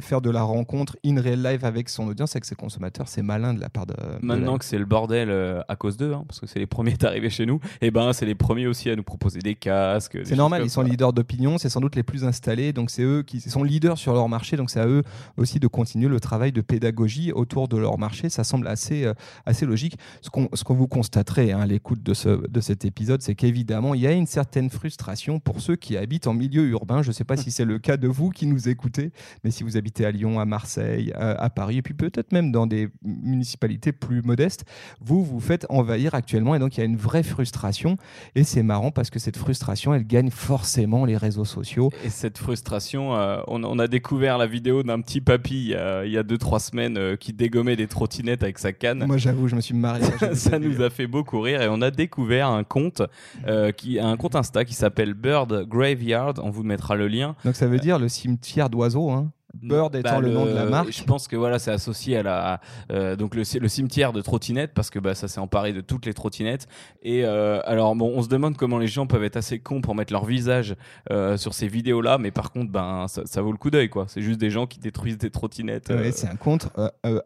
faire 0.00 0.20
de 0.20 0.30
la 0.30 0.42
rencontre 0.42 0.96
in 1.04 1.20
real 1.20 1.42
life 1.42 1.64
avec 1.64 1.88
son 1.88 2.08
audience, 2.08 2.34
avec 2.34 2.44
ses 2.44 2.54
consommateurs, 2.54 3.08
c'est 3.08 3.22
malin 3.22 3.54
de 3.54 3.60
la 3.60 3.68
part 3.68 3.86
de. 3.86 3.94
de 3.94 4.24
Maintenant 4.26 4.52
la- 4.52 4.58
que 4.58 4.64
c'est 4.64 4.78
le 4.78 4.84
bordel 4.84 5.30
à 5.68 5.76
cause 5.76 5.96
d'eux, 5.96 6.12
hein, 6.12 6.24
parce 6.26 6.40
que 6.40 6.46
c'est 6.46 6.58
les 6.58 6.66
premiers 6.66 6.94
d'arriver 6.98 7.30
chez 7.30 7.46
nous, 7.46 7.60
et 7.80 7.90
ben 7.90 7.99
c'est 8.12 8.26
les 8.26 8.34
premiers 8.34 8.66
aussi 8.66 8.90
à 8.90 8.96
nous 8.96 9.02
proposer 9.02 9.40
des 9.40 9.54
casques. 9.54 10.18
C'est 10.24 10.36
normal, 10.36 10.62
ils 10.64 10.70
sont 10.70 10.82
leaders 10.82 11.12
d'opinion, 11.12 11.58
c'est 11.58 11.68
sans 11.68 11.80
doute 11.80 11.96
les 11.96 12.02
plus 12.02 12.24
installés, 12.24 12.72
donc 12.72 12.90
c'est 12.90 13.02
eux 13.02 13.22
qui 13.22 13.40
sont 13.40 13.62
leaders 13.62 13.98
sur 13.98 14.12
leur 14.12 14.28
marché, 14.28 14.56
donc 14.56 14.70
c'est 14.70 14.80
à 14.80 14.86
eux 14.86 15.02
aussi 15.36 15.60
de 15.60 15.66
continuer 15.66 16.08
le 16.08 16.20
travail 16.20 16.52
de 16.52 16.60
pédagogie 16.60 17.32
autour 17.32 17.68
de 17.68 17.76
leur 17.76 17.98
marché. 17.98 18.28
Ça 18.28 18.44
semble 18.44 18.66
assez, 18.68 19.04
euh, 19.04 19.14
assez 19.46 19.66
logique. 19.66 19.96
Ce 20.22 20.30
qu'on 20.30 20.74
vous 20.74 20.88
constaterez 20.88 21.52
hein, 21.52 21.60
à 21.60 21.66
l'écoute 21.66 22.02
de, 22.02 22.14
ce, 22.14 22.46
de 22.48 22.60
cet 22.60 22.84
épisode, 22.84 23.22
c'est 23.22 23.34
qu'évidemment, 23.34 23.94
il 23.94 24.00
y 24.00 24.06
a 24.06 24.12
une 24.12 24.26
certaine 24.26 24.70
frustration 24.70 25.40
pour 25.40 25.60
ceux 25.60 25.76
qui 25.76 25.96
habitent 25.96 26.26
en 26.26 26.34
milieu 26.34 26.66
urbain. 26.66 27.02
Je 27.02 27.08
ne 27.08 27.12
sais 27.12 27.24
pas 27.24 27.36
si 27.36 27.50
c'est 27.50 27.64
le 27.64 27.78
cas 27.78 27.96
de 27.96 28.08
vous 28.08 28.30
qui 28.30 28.46
nous 28.46 28.68
écoutez, 28.68 29.12
mais 29.44 29.50
si 29.50 29.62
vous 29.62 29.76
habitez 29.76 30.04
à 30.04 30.10
Lyon, 30.10 30.40
à 30.40 30.44
Marseille, 30.44 31.12
à, 31.14 31.30
à 31.30 31.50
Paris, 31.50 31.78
et 31.78 31.82
puis 31.82 31.94
peut-être 31.94 32.32
même 32.32 32.52
dans 32.52 32.66
des 32.66 32.88
municipalités 33.02 33.92
plus 33.92 34.22
modestes, 34.22 34.64
vous 35.00 35.24
vous 35.24 35.40
faites 35.40 35.66
envahir 35.68 36.14
actuellement, 36.14 36.54
et 36.54 36.58
donc 36.58 36.76
il 36.76 36.80
y 36.80 36.82
a 36.82 36.86
une 36.86 36.96
vraie 36.96 37.22
frustration. 37.22 37.89
Et 38.34 38.44
c'est 38.44 38.62
marrant 38.62 38.90
parce 38.90 39.10
que 39.10 39.18
cette 39.18 39.36
frustration, 39.36 39.94
elle 39.94 40.06
gagne 40.06 40.30
forcément 40.30 41.04
les 41.04 41.16
réseaux 41.16 41.44
sociaux. 41.44 41.90
Et 42.04 42.10
cette 42.10 42.38
frustration, 42.38 43.14
euh, 43.16 43.40
on, 43.48 43.62
on 43.64 43.78
a 43.78 43.86
découvert 43.88 44.38
la 44.38 44.46
vidéo 44.46 44.82
d'un 44.82 45.00
petit 45.00 45.20
papy 45.20 45.54
il 45.54 45.68
y 45.70 45.74
a- 45.74 46.04
il 46.04 46.12
y 46.12 46.18
a 46.18 46.22
2-3 46.22 46.58
semaines 46.60 46.96
euh, 46.98 47.16
qui 47.16 47.32
dégommait 47.32 47.76
des 47.76 47.86
trottinettes 47.86 48.42
avec 48.42 48.58
sa 48.58 48.72
canne. 48.72 49.04
Moi, 49.06 49.16
j'avoue, 49.16 49.48
je 49.48 49.56
me 49.56 49.60
suis 49.60 49.74
vu 50.30 50.34
ça 50.34 50.58
nous 50.58 50.70
vidéo. 50.70 50.84
a 50.86 50.90
fait 50.90 51.06
beaucoup 51.06 51.40
rire 51.40 51.62
et 51.62 51.68
on 51.68 51.80
a 51.82 51.90
découvert 51.90 52.48
un 52.48 52.64
compte 52.64 53.02
euh, 53.46 53.72
qui 53.72 53.98
un 53.98 54.16
compte 54.16 54.34
Insta 54.36 54.64
qui 54.64 54.74
s'appelle 54.74 55.14
Bird 55.14 55.66
Graveyard. 55.68 56.34
On 56.42 56.50
vous 56.50 56.62
mettra 56.62 56.94
le 56.96 57.08
lien. 57.08 57.34
Donc 57.44 57.56
ça 57.56 57.66
veut 57.66 57.78
dire 57.78 57.98
le 57.98 58.08
cimetière 58.08 58.70
d'oiseaux. 58.70 59.10
Hein. 59.10 59.30
Bird 59.54 59.94
étant 59.96 60.16
Bah, 60.16 60.20
le, 60.20 60.30
nom 60.30 60.46
de 60.46 60.52
la 60.52 60.64
marque. 60.64 60.92
Je 60.92 61.04
pense 61.04 61.28
que 61.28 61.36
voilà, 61.36 61.58
c'est 61.58 61.70
associé 61.70 62.16
à 62.16 62.22
la 62.22 62.60
euh, 62.90 63.16
donc 63.16 63.34
le, 63.34 63.42
le 63.60 63.68
cimetière 63.68 64.12
de 64.12 64.20
trottinettes 64.20 64.72
parce 64.74 64.90
que 64.90 64.98
bah, 64.98 65.14
ça 65.14 65.28
s'est 65.28 65.40
emparé 65.40 65.72
de 65.72 65.80
toutes 65.80 66.06
les 66.06 66.14
trottinettes. 66.14 66.68
Et 67.02 67.24
euh, 67.24 67.60
alors 67.64 67.94
bon, 67.96 68.12
on 68.14 68.22
se 68.22 68.28
demande 68.28 68.56
comment 68.56 68.78
les 68.78 68.86
gens 68.86 69.06
peuvent 69.06 69.24
être 69.24 69.36
assez 69.36 69.58
cons 69.58 69.80
pour 69.80 69.94
mettre 69.94 70.12
leur 70.12 70.24
visage 70.24 70.76
euh, 71.10 71.36
sur 71.36 71.54
ces 71.54 71.68
vidéos-là, 71.68 72.18
mais 72.18 72.30
par 72.30 72.52
contre, 72.52 72.70
ben 72.70 73.06
ça, 73.08 73.22
ça 73.24 73.42
vaut 73.42 73.52
le 73.52 73.58
coup 73.58 73.70
d'œil 73.70 73.88
quoi. 73.88 74.06
C'est 74.08 74.22
juste 74.22 74.40
des 74.40 74.50
gens 74.50 74.66
qui 74.66 74.78
détruisent 74.78 75.18
des 75.18 75.30
trottinettes. 75.30 75.88
Ouais, 75.90 76.12
c'est 76.12 76.28
un 76.28 76.36
compte 76.36 76.68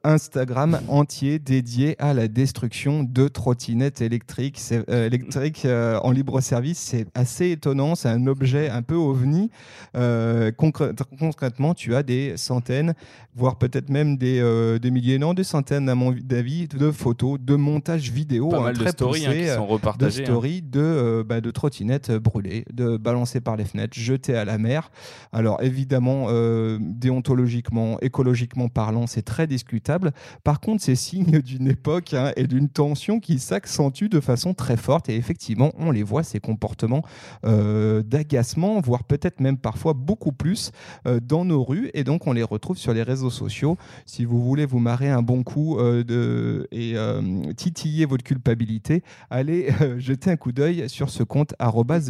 Instagram 0.02 0.81
entier 0.88 1.38
dédié 1.38 1.97
à 1.99 2.14
la 2.14 2.28
destruction 2.28 3.02
de 3.02 3.28
trottinettes 3.28 4.00
électriques. 4.00 4.61
Électriques 4.88 5.66
en 5.66 6.11
libre 6.11 6.40
service, 6.40 6.78
c'est 6.78 7.07
assez 7.14 7.50
étonnant. 7.50 7.95
C'est 7.95 8.09
un 8.09 8.26
objet 8.26 8.71
un 8.71 8.83
peu 8.83 8.95
ovni. 8.95 9.50
Concrè- 9.95 10.95
concrètement, 11.19 11.75
tu 11.75 11.95
as 11.95 12.02
des 12.02 12.13
centaines, 12.37 12.94
voire 13.35 13.56
peut-être 13.59 13.88
même 13.90 14.16
des, 14.16 14.40
euh, 14.40 14.78
des 14.78 14.90
milliers, 14.90 15.18
non, 15.18 15.35
des 15.35 15.44
centaines 15.44 15.88
à 15.88 15.94
mon 15.94 16.14
avis, 16.30 16.68
de 16.68 16.90
photos, 16.90 17.38
de 17.40 17.56
montages 17.56 18.11
vidéo 18.11 18.49
pas 18.49 18.59
hein, 18.59 18.62
mal 18.62 18.78
de 18.78 18.87
stories 18.87 19.26
hein, 19.26 19.33
qui 19.33 19.49
euh, 19.49 19.56
sont 19.56 19.66
de 19.66 19.73
repartagées. 19.73 20.23
hein. 20.23 20.26
stories 20.26 20.62
de, 20.62 20.80
euh, 20.80 21.25
bah, 21.25 21.40
de 21.40 21.50
trottinettes 21.50 22.11
euh, 22.11 22.21
brûlées, 22.21 22.64
de 22.73 22.97
balancées 22.97 23.40
par 23.40 23.56
les 23.56 23.64
fenêtres, 23.64 23.99
jetées 23.99 24.37
à 24.37 24.44
la 24.44 24.59
mer. 24.59 24.90
Alors 25.33 25.62
évidemment, 25.62 26.26
euh, 26.28 26.78
déontologiquement, 26.80 27.99
écologiquement 28.00 28.68
parlant, 28.68 29.06
c'est 29.06 29.23
très 29.23 29.47
discutable. 29.47 30.12
Par 30.44 30.61
contre, 30.61 30.83
c'est 30.83 30.94
signe 30.97 31.40
d'une 31.40 31.68
époque 31.68 32.14
et 32.37 32.47
d'une 32.47 32.68
tension 32.68 33.21
qui 33.21 33.38
s'accentue 33.38 34.09
de 34.09 34.21
façon 34.21 34.54
très 34.54 34.76
forte. 34.76 35.09
Et 35.09 35.16
effectivement, 35.16 35.73
on 35.78 35.90
les 35.90 36.02
voit, 36.02 36.23
ces 36.23 36.40
comportements 36.40 37.02
euh, 37.44 38.02
d'agacement, 38.02 38.80
voire 38.80 39.04
peut-être 39.04 39.40
même 39.40 39.56
parfois 39.59 39.92
beaucoup 39.94 40.33
plus 40.33 40.71
euh, 41.06 41.21
dans 41.21 41.44
nos 41.44 41.62
rues. 41.64 41.90
Et 41.94 42.03
et 42.04 42.06
donc 42.06 42.26
on 42.26 42.34
les 42.34 42.42
retrouve 42.42 42.76
sur 42.76 42.92
les 42.92 43.02
réseaux 43.02 43.30
sociaux. 43.30 43.78
Si 44.04 44.26
vous 44.26 44.42
voulez 44.44 44.66
vous 44.66 44.78
marrer 44.78 45.08
un 45.08 45.23
bon 45.23 45.42
coup 45.42 45.78
de, 45.80 46.68
et 46.70 46.96
titiller 47.56 48.04
votre 48.04 48.25
culpabilité, 48.25 49.02
allez 49.30 49.68
jeter 49.99 50.30
un 50.30 50.37
coup 50.37 50.52
d'œil 50.52 50.88
sur 50.90 51.08
ce 51.08 51.23
compte 51.23 51.54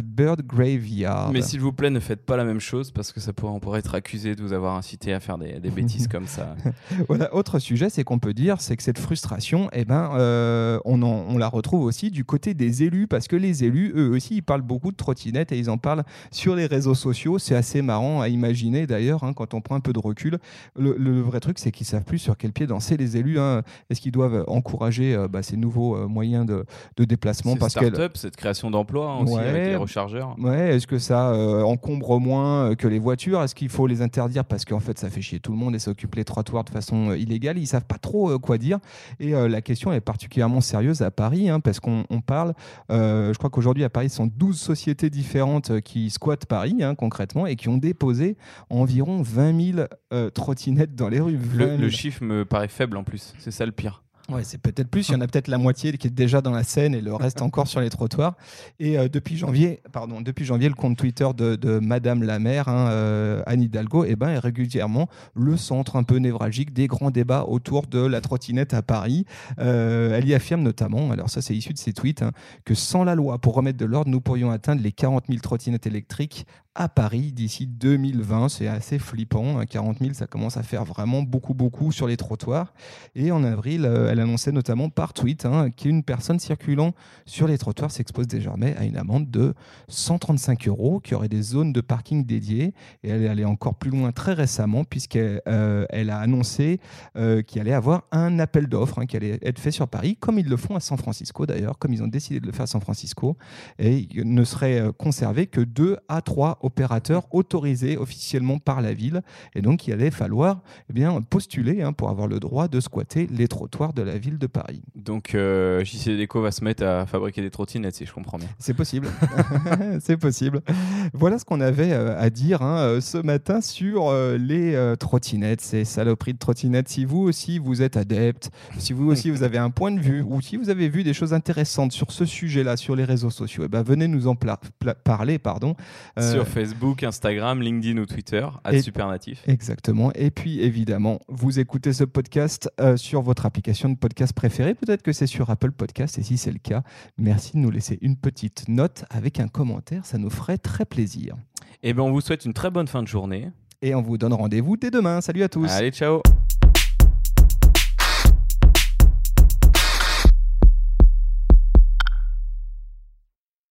birdgraveyard. 0.03 1.31
Mais 1.31 1.41
s'il 1.41 1.61
vous 1.61 1.71
plaît, 1.71 1.89
ne 1.89 1.99
faites 1.99 2.25
pas 2.25 2.35
la 2.35 2.43
même 2.43 2.59
chose 2.59 2.91
parce 2.91 3.11
que 3.11 3.19
ça 3.19 3.31
pourrait, 3.31 3.53
on 3.53 3.59
pourrait 3.59 3.79
être 3.79 3.95
accusé 3.95 4.35
de 4.35 4.41
vous 4.41 4.53
avoir 4.53 4.75
incité 4.75 5.13
à 5.13 5.19
faire 5.19 5.37
des, 5.37 5.59
bêtises 5.75 6.07
comme 6.07 6.27
ça. 6.27 6.55
voilà, 7.07 7.33
autre 7.33 7.59
sujet, 7.59 7.89
c'est 7.89 8.03
qu'on 8.03 8.19
peut 8.19 8.33
dire, 8.33 8.59
c'est 8.59 8.75
que 8.75 8.83
cette 8.83 8.99
frustration, 8.99 9.69
eh 9.73 9.85
ben, 9.85 10.11
euh, 10.15 10.79
on, 10.85 11.01
on, 11.03 11.37
la 11.37 11.47
retrouve 11.47 11.83
aussi 11.83 12.11
du 12.11 12.25
côté 12.25 12.53
des 12.53 12.83
élus 12.83 13.07
parce 13.07 13.27
que 13.27 13.35
les 13.35 13.63
élus, 13.63 13.93
eux 13.95 14.09
aussi, 14.09 14.35
ils 14.35 14.43
parlent 14.43 14.61
beaucoup 14.61 14.91
de 14.91 14.97
trottinettes 14.97 15.51
et 15.51 15.57
ils 15.57 15.69
en 15.69 15.77
parlent 15.77 16.03
sur 16.31 16.55
les 16.55 16.65
réseaux 16.65 16.95
sociaux. 16.95 17.39
C'est 17.39 17.55
assez 17.55 17.81
marrant 17.81 18.21
à 18.21 18.29
imaginer 18.29 18.87
d'ailleurs 18.87 19.23
hein, 19.23 19.33
quand 19.33 19.53
on 19.53 19.61
prend 19.61 19.75
un 19.75 19.79
peu 19.85 19.93
de 19.93 19.99
recul. 19.99 20.39
Le, 20.75 21.21
vrai 21.21 21.39
truc, 21.39 21.59
c'est 21.59 21.71
qu'ils 21.71 21.85
savent 21.85 22.03
plus 22.03 22.17
sur 22.17 22.37
quel 22.37 22.51
pied 22.51 22.65
danser 22.65 22.97
les 22.97 23.17
élus. 23.17 23.39
Hein. 23.39 23.61
Est-ce 23.89 24.01
qu'ils 24.01 24.11
doivent 24.11 24.43
encourager 24.47 25.13
euh, 25.13 25.27
bah, 25.27 25.43
ces 25.43 25.57
nouveaux 25.57 25.95
euh, 25.95 26.07
moyens 26.07 26.45
de, 26.45 26.65
de 26.97 27.05
déplacement 27.05 27.55
parce 27.55 27.73
start-up, 27.73 28.17
cette 28.17 28.35
création 28.35 28.71
d'emplois 28.71 29.11
hein, 29.11 29.23
aussi 29.23 29.37
avec 29.37 29.67
les 29.67 29.75
rechargeurs. 29.75 30.35
Ouais, 30.39 30.75
est-ce 30.75 30.87
que 30.87 30.97
ça 30.97 31.33
encombre 31.63 32.19
moins 32.19 32.75
que 32.75 32.87
les 32.87 32.99
voitures? 32.99 33.41
Est-ce 33.43 33.53
qu'il 33.53 33.69
faut 33.69 33.87
les 33.87 34.01
interdire 34.01 34.45
parce 34.45 34.65
qu'en 34.65 34.79
fait 34.79 34.97
ça 34.97 35.09
fait 35.09 35.21
chier 35.21 35.39
tout 35.39 35.51
le 35.51 35.57
monde 35.57 35.75
et 35.75 35.79
ça 35.79 35.91
occupe 35.91 36.15
les 36.15 36.25
trottoirs 36.25 36.63
de 36.63 36.69
façon 36.69 37.13
illégale? 37.13 37.57
Ils 37.57 37.67
savent 37.67 37.85
pas 37.85 37.97
trop 37.97 38.39
quoi 38.39 38.57
dire. 38.57 38.79
Et 39.19 39.31
la 39.31 39.61
question 39.61 39.93
est 39.93 40.01
particulièrement 40.01 40.61
sérieuse 40.61 41.01
à 41.01 41.11
Paris 41.11 41.49
parce 41.63 41.79
qu'on 41.79 42.05
parle, 42.25 42.53
je 42.89 43.37
crois 43.37 43.49
qu'aujourd'hui 43.49 43.83
à 43.83 43.89
Paris, 43.89 44.09
ce 44.09 44.17
sont 44.17 44.29
12 44.33 44.59
sociétés 44.59 45.09
différentes 45.09 45.81
qui 45.81 46.09
squattent 46.09 46.45
Paris 46.45 46.81
concrètement 46.97 47.45
et 47.45 47.55
qui 47.55 47.69
ont 47.69 47.77
déposé 47.77 48.37
environ 48.69 49.21
20 49.21 49.53
000 49.75 50.29
trottinettes 50.31 50.95
dans 50.95 51.09
les 51.09 51.19
rues. 51.19 51.39
le 51.57 51.89
chiffre 51.89 52.23
me 52.23 52.45
paraît 52.45 52.67
faible 52.67 52.97
en 52.97 53.03
plus, 53.03 53.33
c'est 53.39 53.51
ça 53.51 53.65
le 53.65 53.71
pire. 53.71 54.01
Ouais, 54.29 54.43
c'est 54.43 54.57
peut-être 54.57 54.89
plus. 54.89 55.09
Il 55.09 55.11
y 55.11 55.15
en 55.15 55.21
a 55.21 55.27
peut-être 55.27 55.47
la 55.47 55.59
moitié 55.59 55.95
qui 55.97 56.07
est 56.07 56.11
déjà 56.11 56.41
dans 56.41 56.51
la 56.51 56.63
scène 56.63 56.95
et 56.95 57.01
le 57.01 57.13
reste 57.13 57.43
encore 57.43 57.67
sur 57.67 57.79
les 57.79 57.91
trottoirs. 57.91 58.35
Et 58.79 58.97
euh, 58.97 59.07
depuis 59.07 59.37
janvier, 59.37 59.81
pardon, 59.91 60.19
depuis 60.19 60.45
janvier, 60.45 60.67
le 60.67 60.73
compte 60.73 60.97
Twitter 60.97 61.27
de, 61.37 61.79
Madame 61.79 62.23
la 62.23 62.39
maire, 62.39 62.67
hein, 62.67 62.89
euh, 62.89 63.43
Anne 63.45 63.61
Hidalgo, 63.61 64.03
eh 64.03 64.15
ben, 64.15 64.29
est 64.29 64.39
régulièrement 64.39 65.09
le 65.35 65.57
centre 65.57 65.95
un 65.95 66.03
peu 66.03 66.17
névralgique 66.17 66.73
des 66.73 66.87
grands 66.87 67.11
débats 67.11 67.43
autour 67.43 67.85
de 67.85 67.99
la 67.99 68.19
trottinette 68.19 68.73
à 68.73 68.81
Paris. 68.81 69.25
Euh, 69.59 70.17
elle 70.17 70.27
y 70.27 70.33
affirme 70.33 70.63
notamment, 70.63 71.11
alors 71.11 71.29
ça 71.29 71.41
c'est 71.41 71.55
issu 71.55 71.73
de 71.73 71.77
ses 71.77 71.93
tweets, 71.93 72.23
hein, 72.23 72.31
que 72.63 72.73
sans 72.73 73.03
la 73.03 73.13
loi 73.13 73.37
pour 73.37 73.53
remettre 73.53 73.77
de 73.77 73.85
l'ordre, 73.85 74.09
nous 74.09 74.21
pourrions 74.21 74.49
atteindre 74.49 74.81
les 74.81 74.91
40 74.91 75.25
000 75.27 75.39
trottinettes 75.39 75.85
électriques 75.85 76.47
à 76.75 76.89
Paris 76.89 77.31
d'ici 77.31 77.65
2020. 77.65 78.49
C'est 78.49 78.67
assez 78.67 78.99
flippant. 78.99 79.65
40 79.65 79.95
hein. 79.95 79.99
000, 80.01 80.13
ça 80.13 80.27
commence 80.27 80.57
à 80.57 80.63
faire 80.63 80.83
vraiment 80.83 81.23
beaucoup, 81.23 81.53
beaucoup 81.53 81.91
sur 81.91 82.05
les 82.05 82.17
trottoirs. 82.17 82.73
Et 83.15 83.31
en 83.31 83.43
avril, 83.43 83.85
euh, 83.85 84.11
elle 84.11 84.19
annonçait 84.19 84.51
notamment 84.51 84.89
par 84.89 85.13
tweet 85.13 85.45
hein, 85.45 85.69
qu'une 85.69 86.03
personne 86.03 86.37
circulant 86.37 86.93
sur 87.25 87.47
les 87.47 87.57
trottoirs 87.57 87.91
s'expose 87.91 88.27
désormais 88.27 88.75
à 88.75 88.83
une 88.83 88.97
amende 88.97 89.31
de 89.31 89.53
135 89.87 90.67
euros, 90.67 90.99
qui 90.99 91.15
aurait 91.15 91.29
des 91.29 91.41
zones 91.41 91.71
de 91.71 91.81
parking 91.81 92.25
dédiées. 92.25 92.73
Et 93.03 93.09
elle 93.09 93.23
est 93.23 93.29
allée 93.29 93.45
encore 93.45 93.75
plus 93.75 93.91
loin 93.91 94.11
très 94.11 94.33
récemment, 94.33 94.83
puisqu'elle 94.83 95.41
euh, 95.47 95.85
elle 95.89 96.09
a 96.09 96.19
annoncé 96.19 96.81
euh, 97.15 97.41
qu'il 97.41 97.61
allait 97.61 97.73
avoir 97.73 98.03
un 98.11 98.37
appel 98.39 98.67
d'offres 98.67 98.99
hein, 98.99 99.05
qui 99.05 99.15
allait 99.15 99.39
être 99.41 99.59
fait 99.59 99.71
sur 99.71 99.87
Paris, 99.87 100.17
comme 100.19 100.37
ils 100.39 100.49
le 100.49 100.57
font 100.57 100.75
à 100.75 100.81
San 100.81 100.97
Francisco 100.97 101.45
d'ailleurs, 101.45 101.77
comme 101.79 101.93
ils 101.93 102.03
ont 102.03 102.07
décidé 102.07 102.41
de 102.41 102.45
le 102.45 102.51
faire 102.51 102.63
à 102.63 102.67
San 102.67 102.81
Francisco. 102.81 103.37
Et 103.79 104.07
ne 104.15 104.43
serait 104.43 104.83
conservé 104.97 105.47
que 105.47 105.61
2 105.61 105.97
à 106.09 106.21
3 106.21 106.59
opérateur 106.65 107.23
autorisé 107.31 107.97
officiellement 107.97 108.59
par 108.59 108.81
la 108.81 108.93
ville. 108.93 109.21
Et 109.55 109.61
donc, 109.61 109.87
il 109.87 109.93
allait 109.93 110.11
falloir 110.11 110.61
eh 110.89 110.93
bien, 110.93 111.21
postuler 111.21 111.81
hein, 111.81 111.93
pour 111.93 112.09
avoir 112.09 112.27
le 112.27 112.39
droit 112.39 112.67
de 112.67 112.79
squatter 112.79 113.27
les 113.31 113.47
trottoirs 113.47 113.93
de 113.93 114.01
la 114.01 114.17
ville 114.17 114.37
de 114.37 114.47
Paris. 114.47 114.81
Donc, 114.95 115.35
euh, 115.35 115.83
JC 115.83 116.17
Déco 116.17 116.41
va 116.41 116.51
se 116.51 116.63
mettre 116.63 116.83
à 116.83 117.05
fabriquer 117.05 117.41
des 117.41 117.51
trottinettes, 117.51 117.95
si 117.95 118.05
je 118.05 118.13
comprends 118.13 118.37
bien. 118.37 118.47
C'est 118.59 118.73
possible. 118.73 119.07
C'est 119.99 120.17
possible. 120.17 120.61
Voilà 121.13 121.39
ce 121.39 121.45
qu'on 121.45 121.61
avait 121.61 121.91
euh, 121.91 122.19
à 122.19 122.29
dire 122.29 122.61
hein, 122.61 122.77
euh, 122.79 123.01
ce 123.01 123.17
matin 123.17 123.61
sur 123.61 124.09
euh, 124.09 124.37
les 124.37 124.75
trottinettes, 124.99 125.61
ces 125.61 125.85
saloperies 125.85 126.33
de 126.33 126.39
trottinettes. 126.39 126.89
Si 126.89 127.05
vous 127.05 127.21
aussi 127.21 127.59
vous 127.59 127.81
êtes 127.81 127.97
adepte, 127.97 128.49
si 128.77 128.93
vous 128.93 129.09
aussi 129.09 129.29
vous 129.29 129.43
avez 129.43 129.57
un 129.57 129.69
point 129.69 129.91
de 129.91 129.99
vue, 129.99 130.21
ou 130.21 130.41
si 130.41 130.57
vous 130.57 130.69
avez 130.69 130.89
vu 130.89 131.03
des 131.03 131.13
choses 131.13 131.33
intéressantes 131.33 131.91
sur 131.91 132.11
ce 132.11 132.25
sujet-là, 132.25 132.77
sur 132.77 132.95
les 132.95 133.03
réseaux 133.03 133.29
sociaux, 133.29 133.63
eh 133.65 133.67
ben, 133.67 133.83
venez 133.83 134.07
nous 134.07 134.27
en 134.27 134.35
parler. 134.35 135.39
Pardon. 135.39 135.75
Sur 136.19 136.47
Facebook, 136.55 137.03
Instagram, 137.03 137.61
LinkedIn 137.61 137.99
ou 137.99 138.05
Twitter, 138.05 138.47
à 138.63 138.79
Supernatif. 138.79 139.43
Exactement. 139.45 140.13
Et 140.15 140.31
puis 140.31 140.61
évidemment, 140.61 141.19
vous 141.27 141.59
écoutez 141.59 141.91
ce 141.91 142.05
podcast 142.05 142.69
euh, 142.79 142.95
sur 142.95 143.21
votre 143.21 143.45
application 143.45 143.89
de 143.89 143.97
podcast 143.97 144.31
préférée. 144.31 144.73
Peut-être 144.73 145.01
que 145.01 145.11
c'est 145.11 145.27
sur 145.27 145.49
Apple 145.49 145.73
Podcast. 145.73 146.17
Et 146.17 146.23
si 146.23 146.37
c'est 146.37 146.53
le 146.53 146.59
cas, 146.59 146.83
merci 147.17 147.57
de 147.57 147.57
nous 147.57 147.71
laisser 147.71 147.97
une 148.01 148.15
petite 148.15 148.69
note 148.69 149.03
avec 149.09 149.41
un 149.41 149.49
commentaire. 149.49 150.05
Ça 150.05 150.17
nous 150.17 150.29
ferait 150.29 150.57
très 150.57 150.85
plaisir. 150.85 151.35
Et 151.83 151.89
eh 151.89 151.93
bien, 151.93 152.03
on 152.03 152.11
vous 152.11 152.21
souhaite 152.21 152.45
une 152.45 152.53
très 152.53 152.71
bonne 152.71 152.87
fin 152.87 153.03
de 153.03 153.07
journée. 153.09 153.49
Et 153.81 153.93
on 153.93 154.01
vous 154.01 154.17
donne 154.17 154.33
rendez-vous 154.33 154.77
dès 154.77 154.91
demain. 154.91 155.19
Salut 155.19 155.43
à 155.43 155.49
tous. 155.49 155.69
Allez, 155.69 155.91
ciao. 155.91 156.21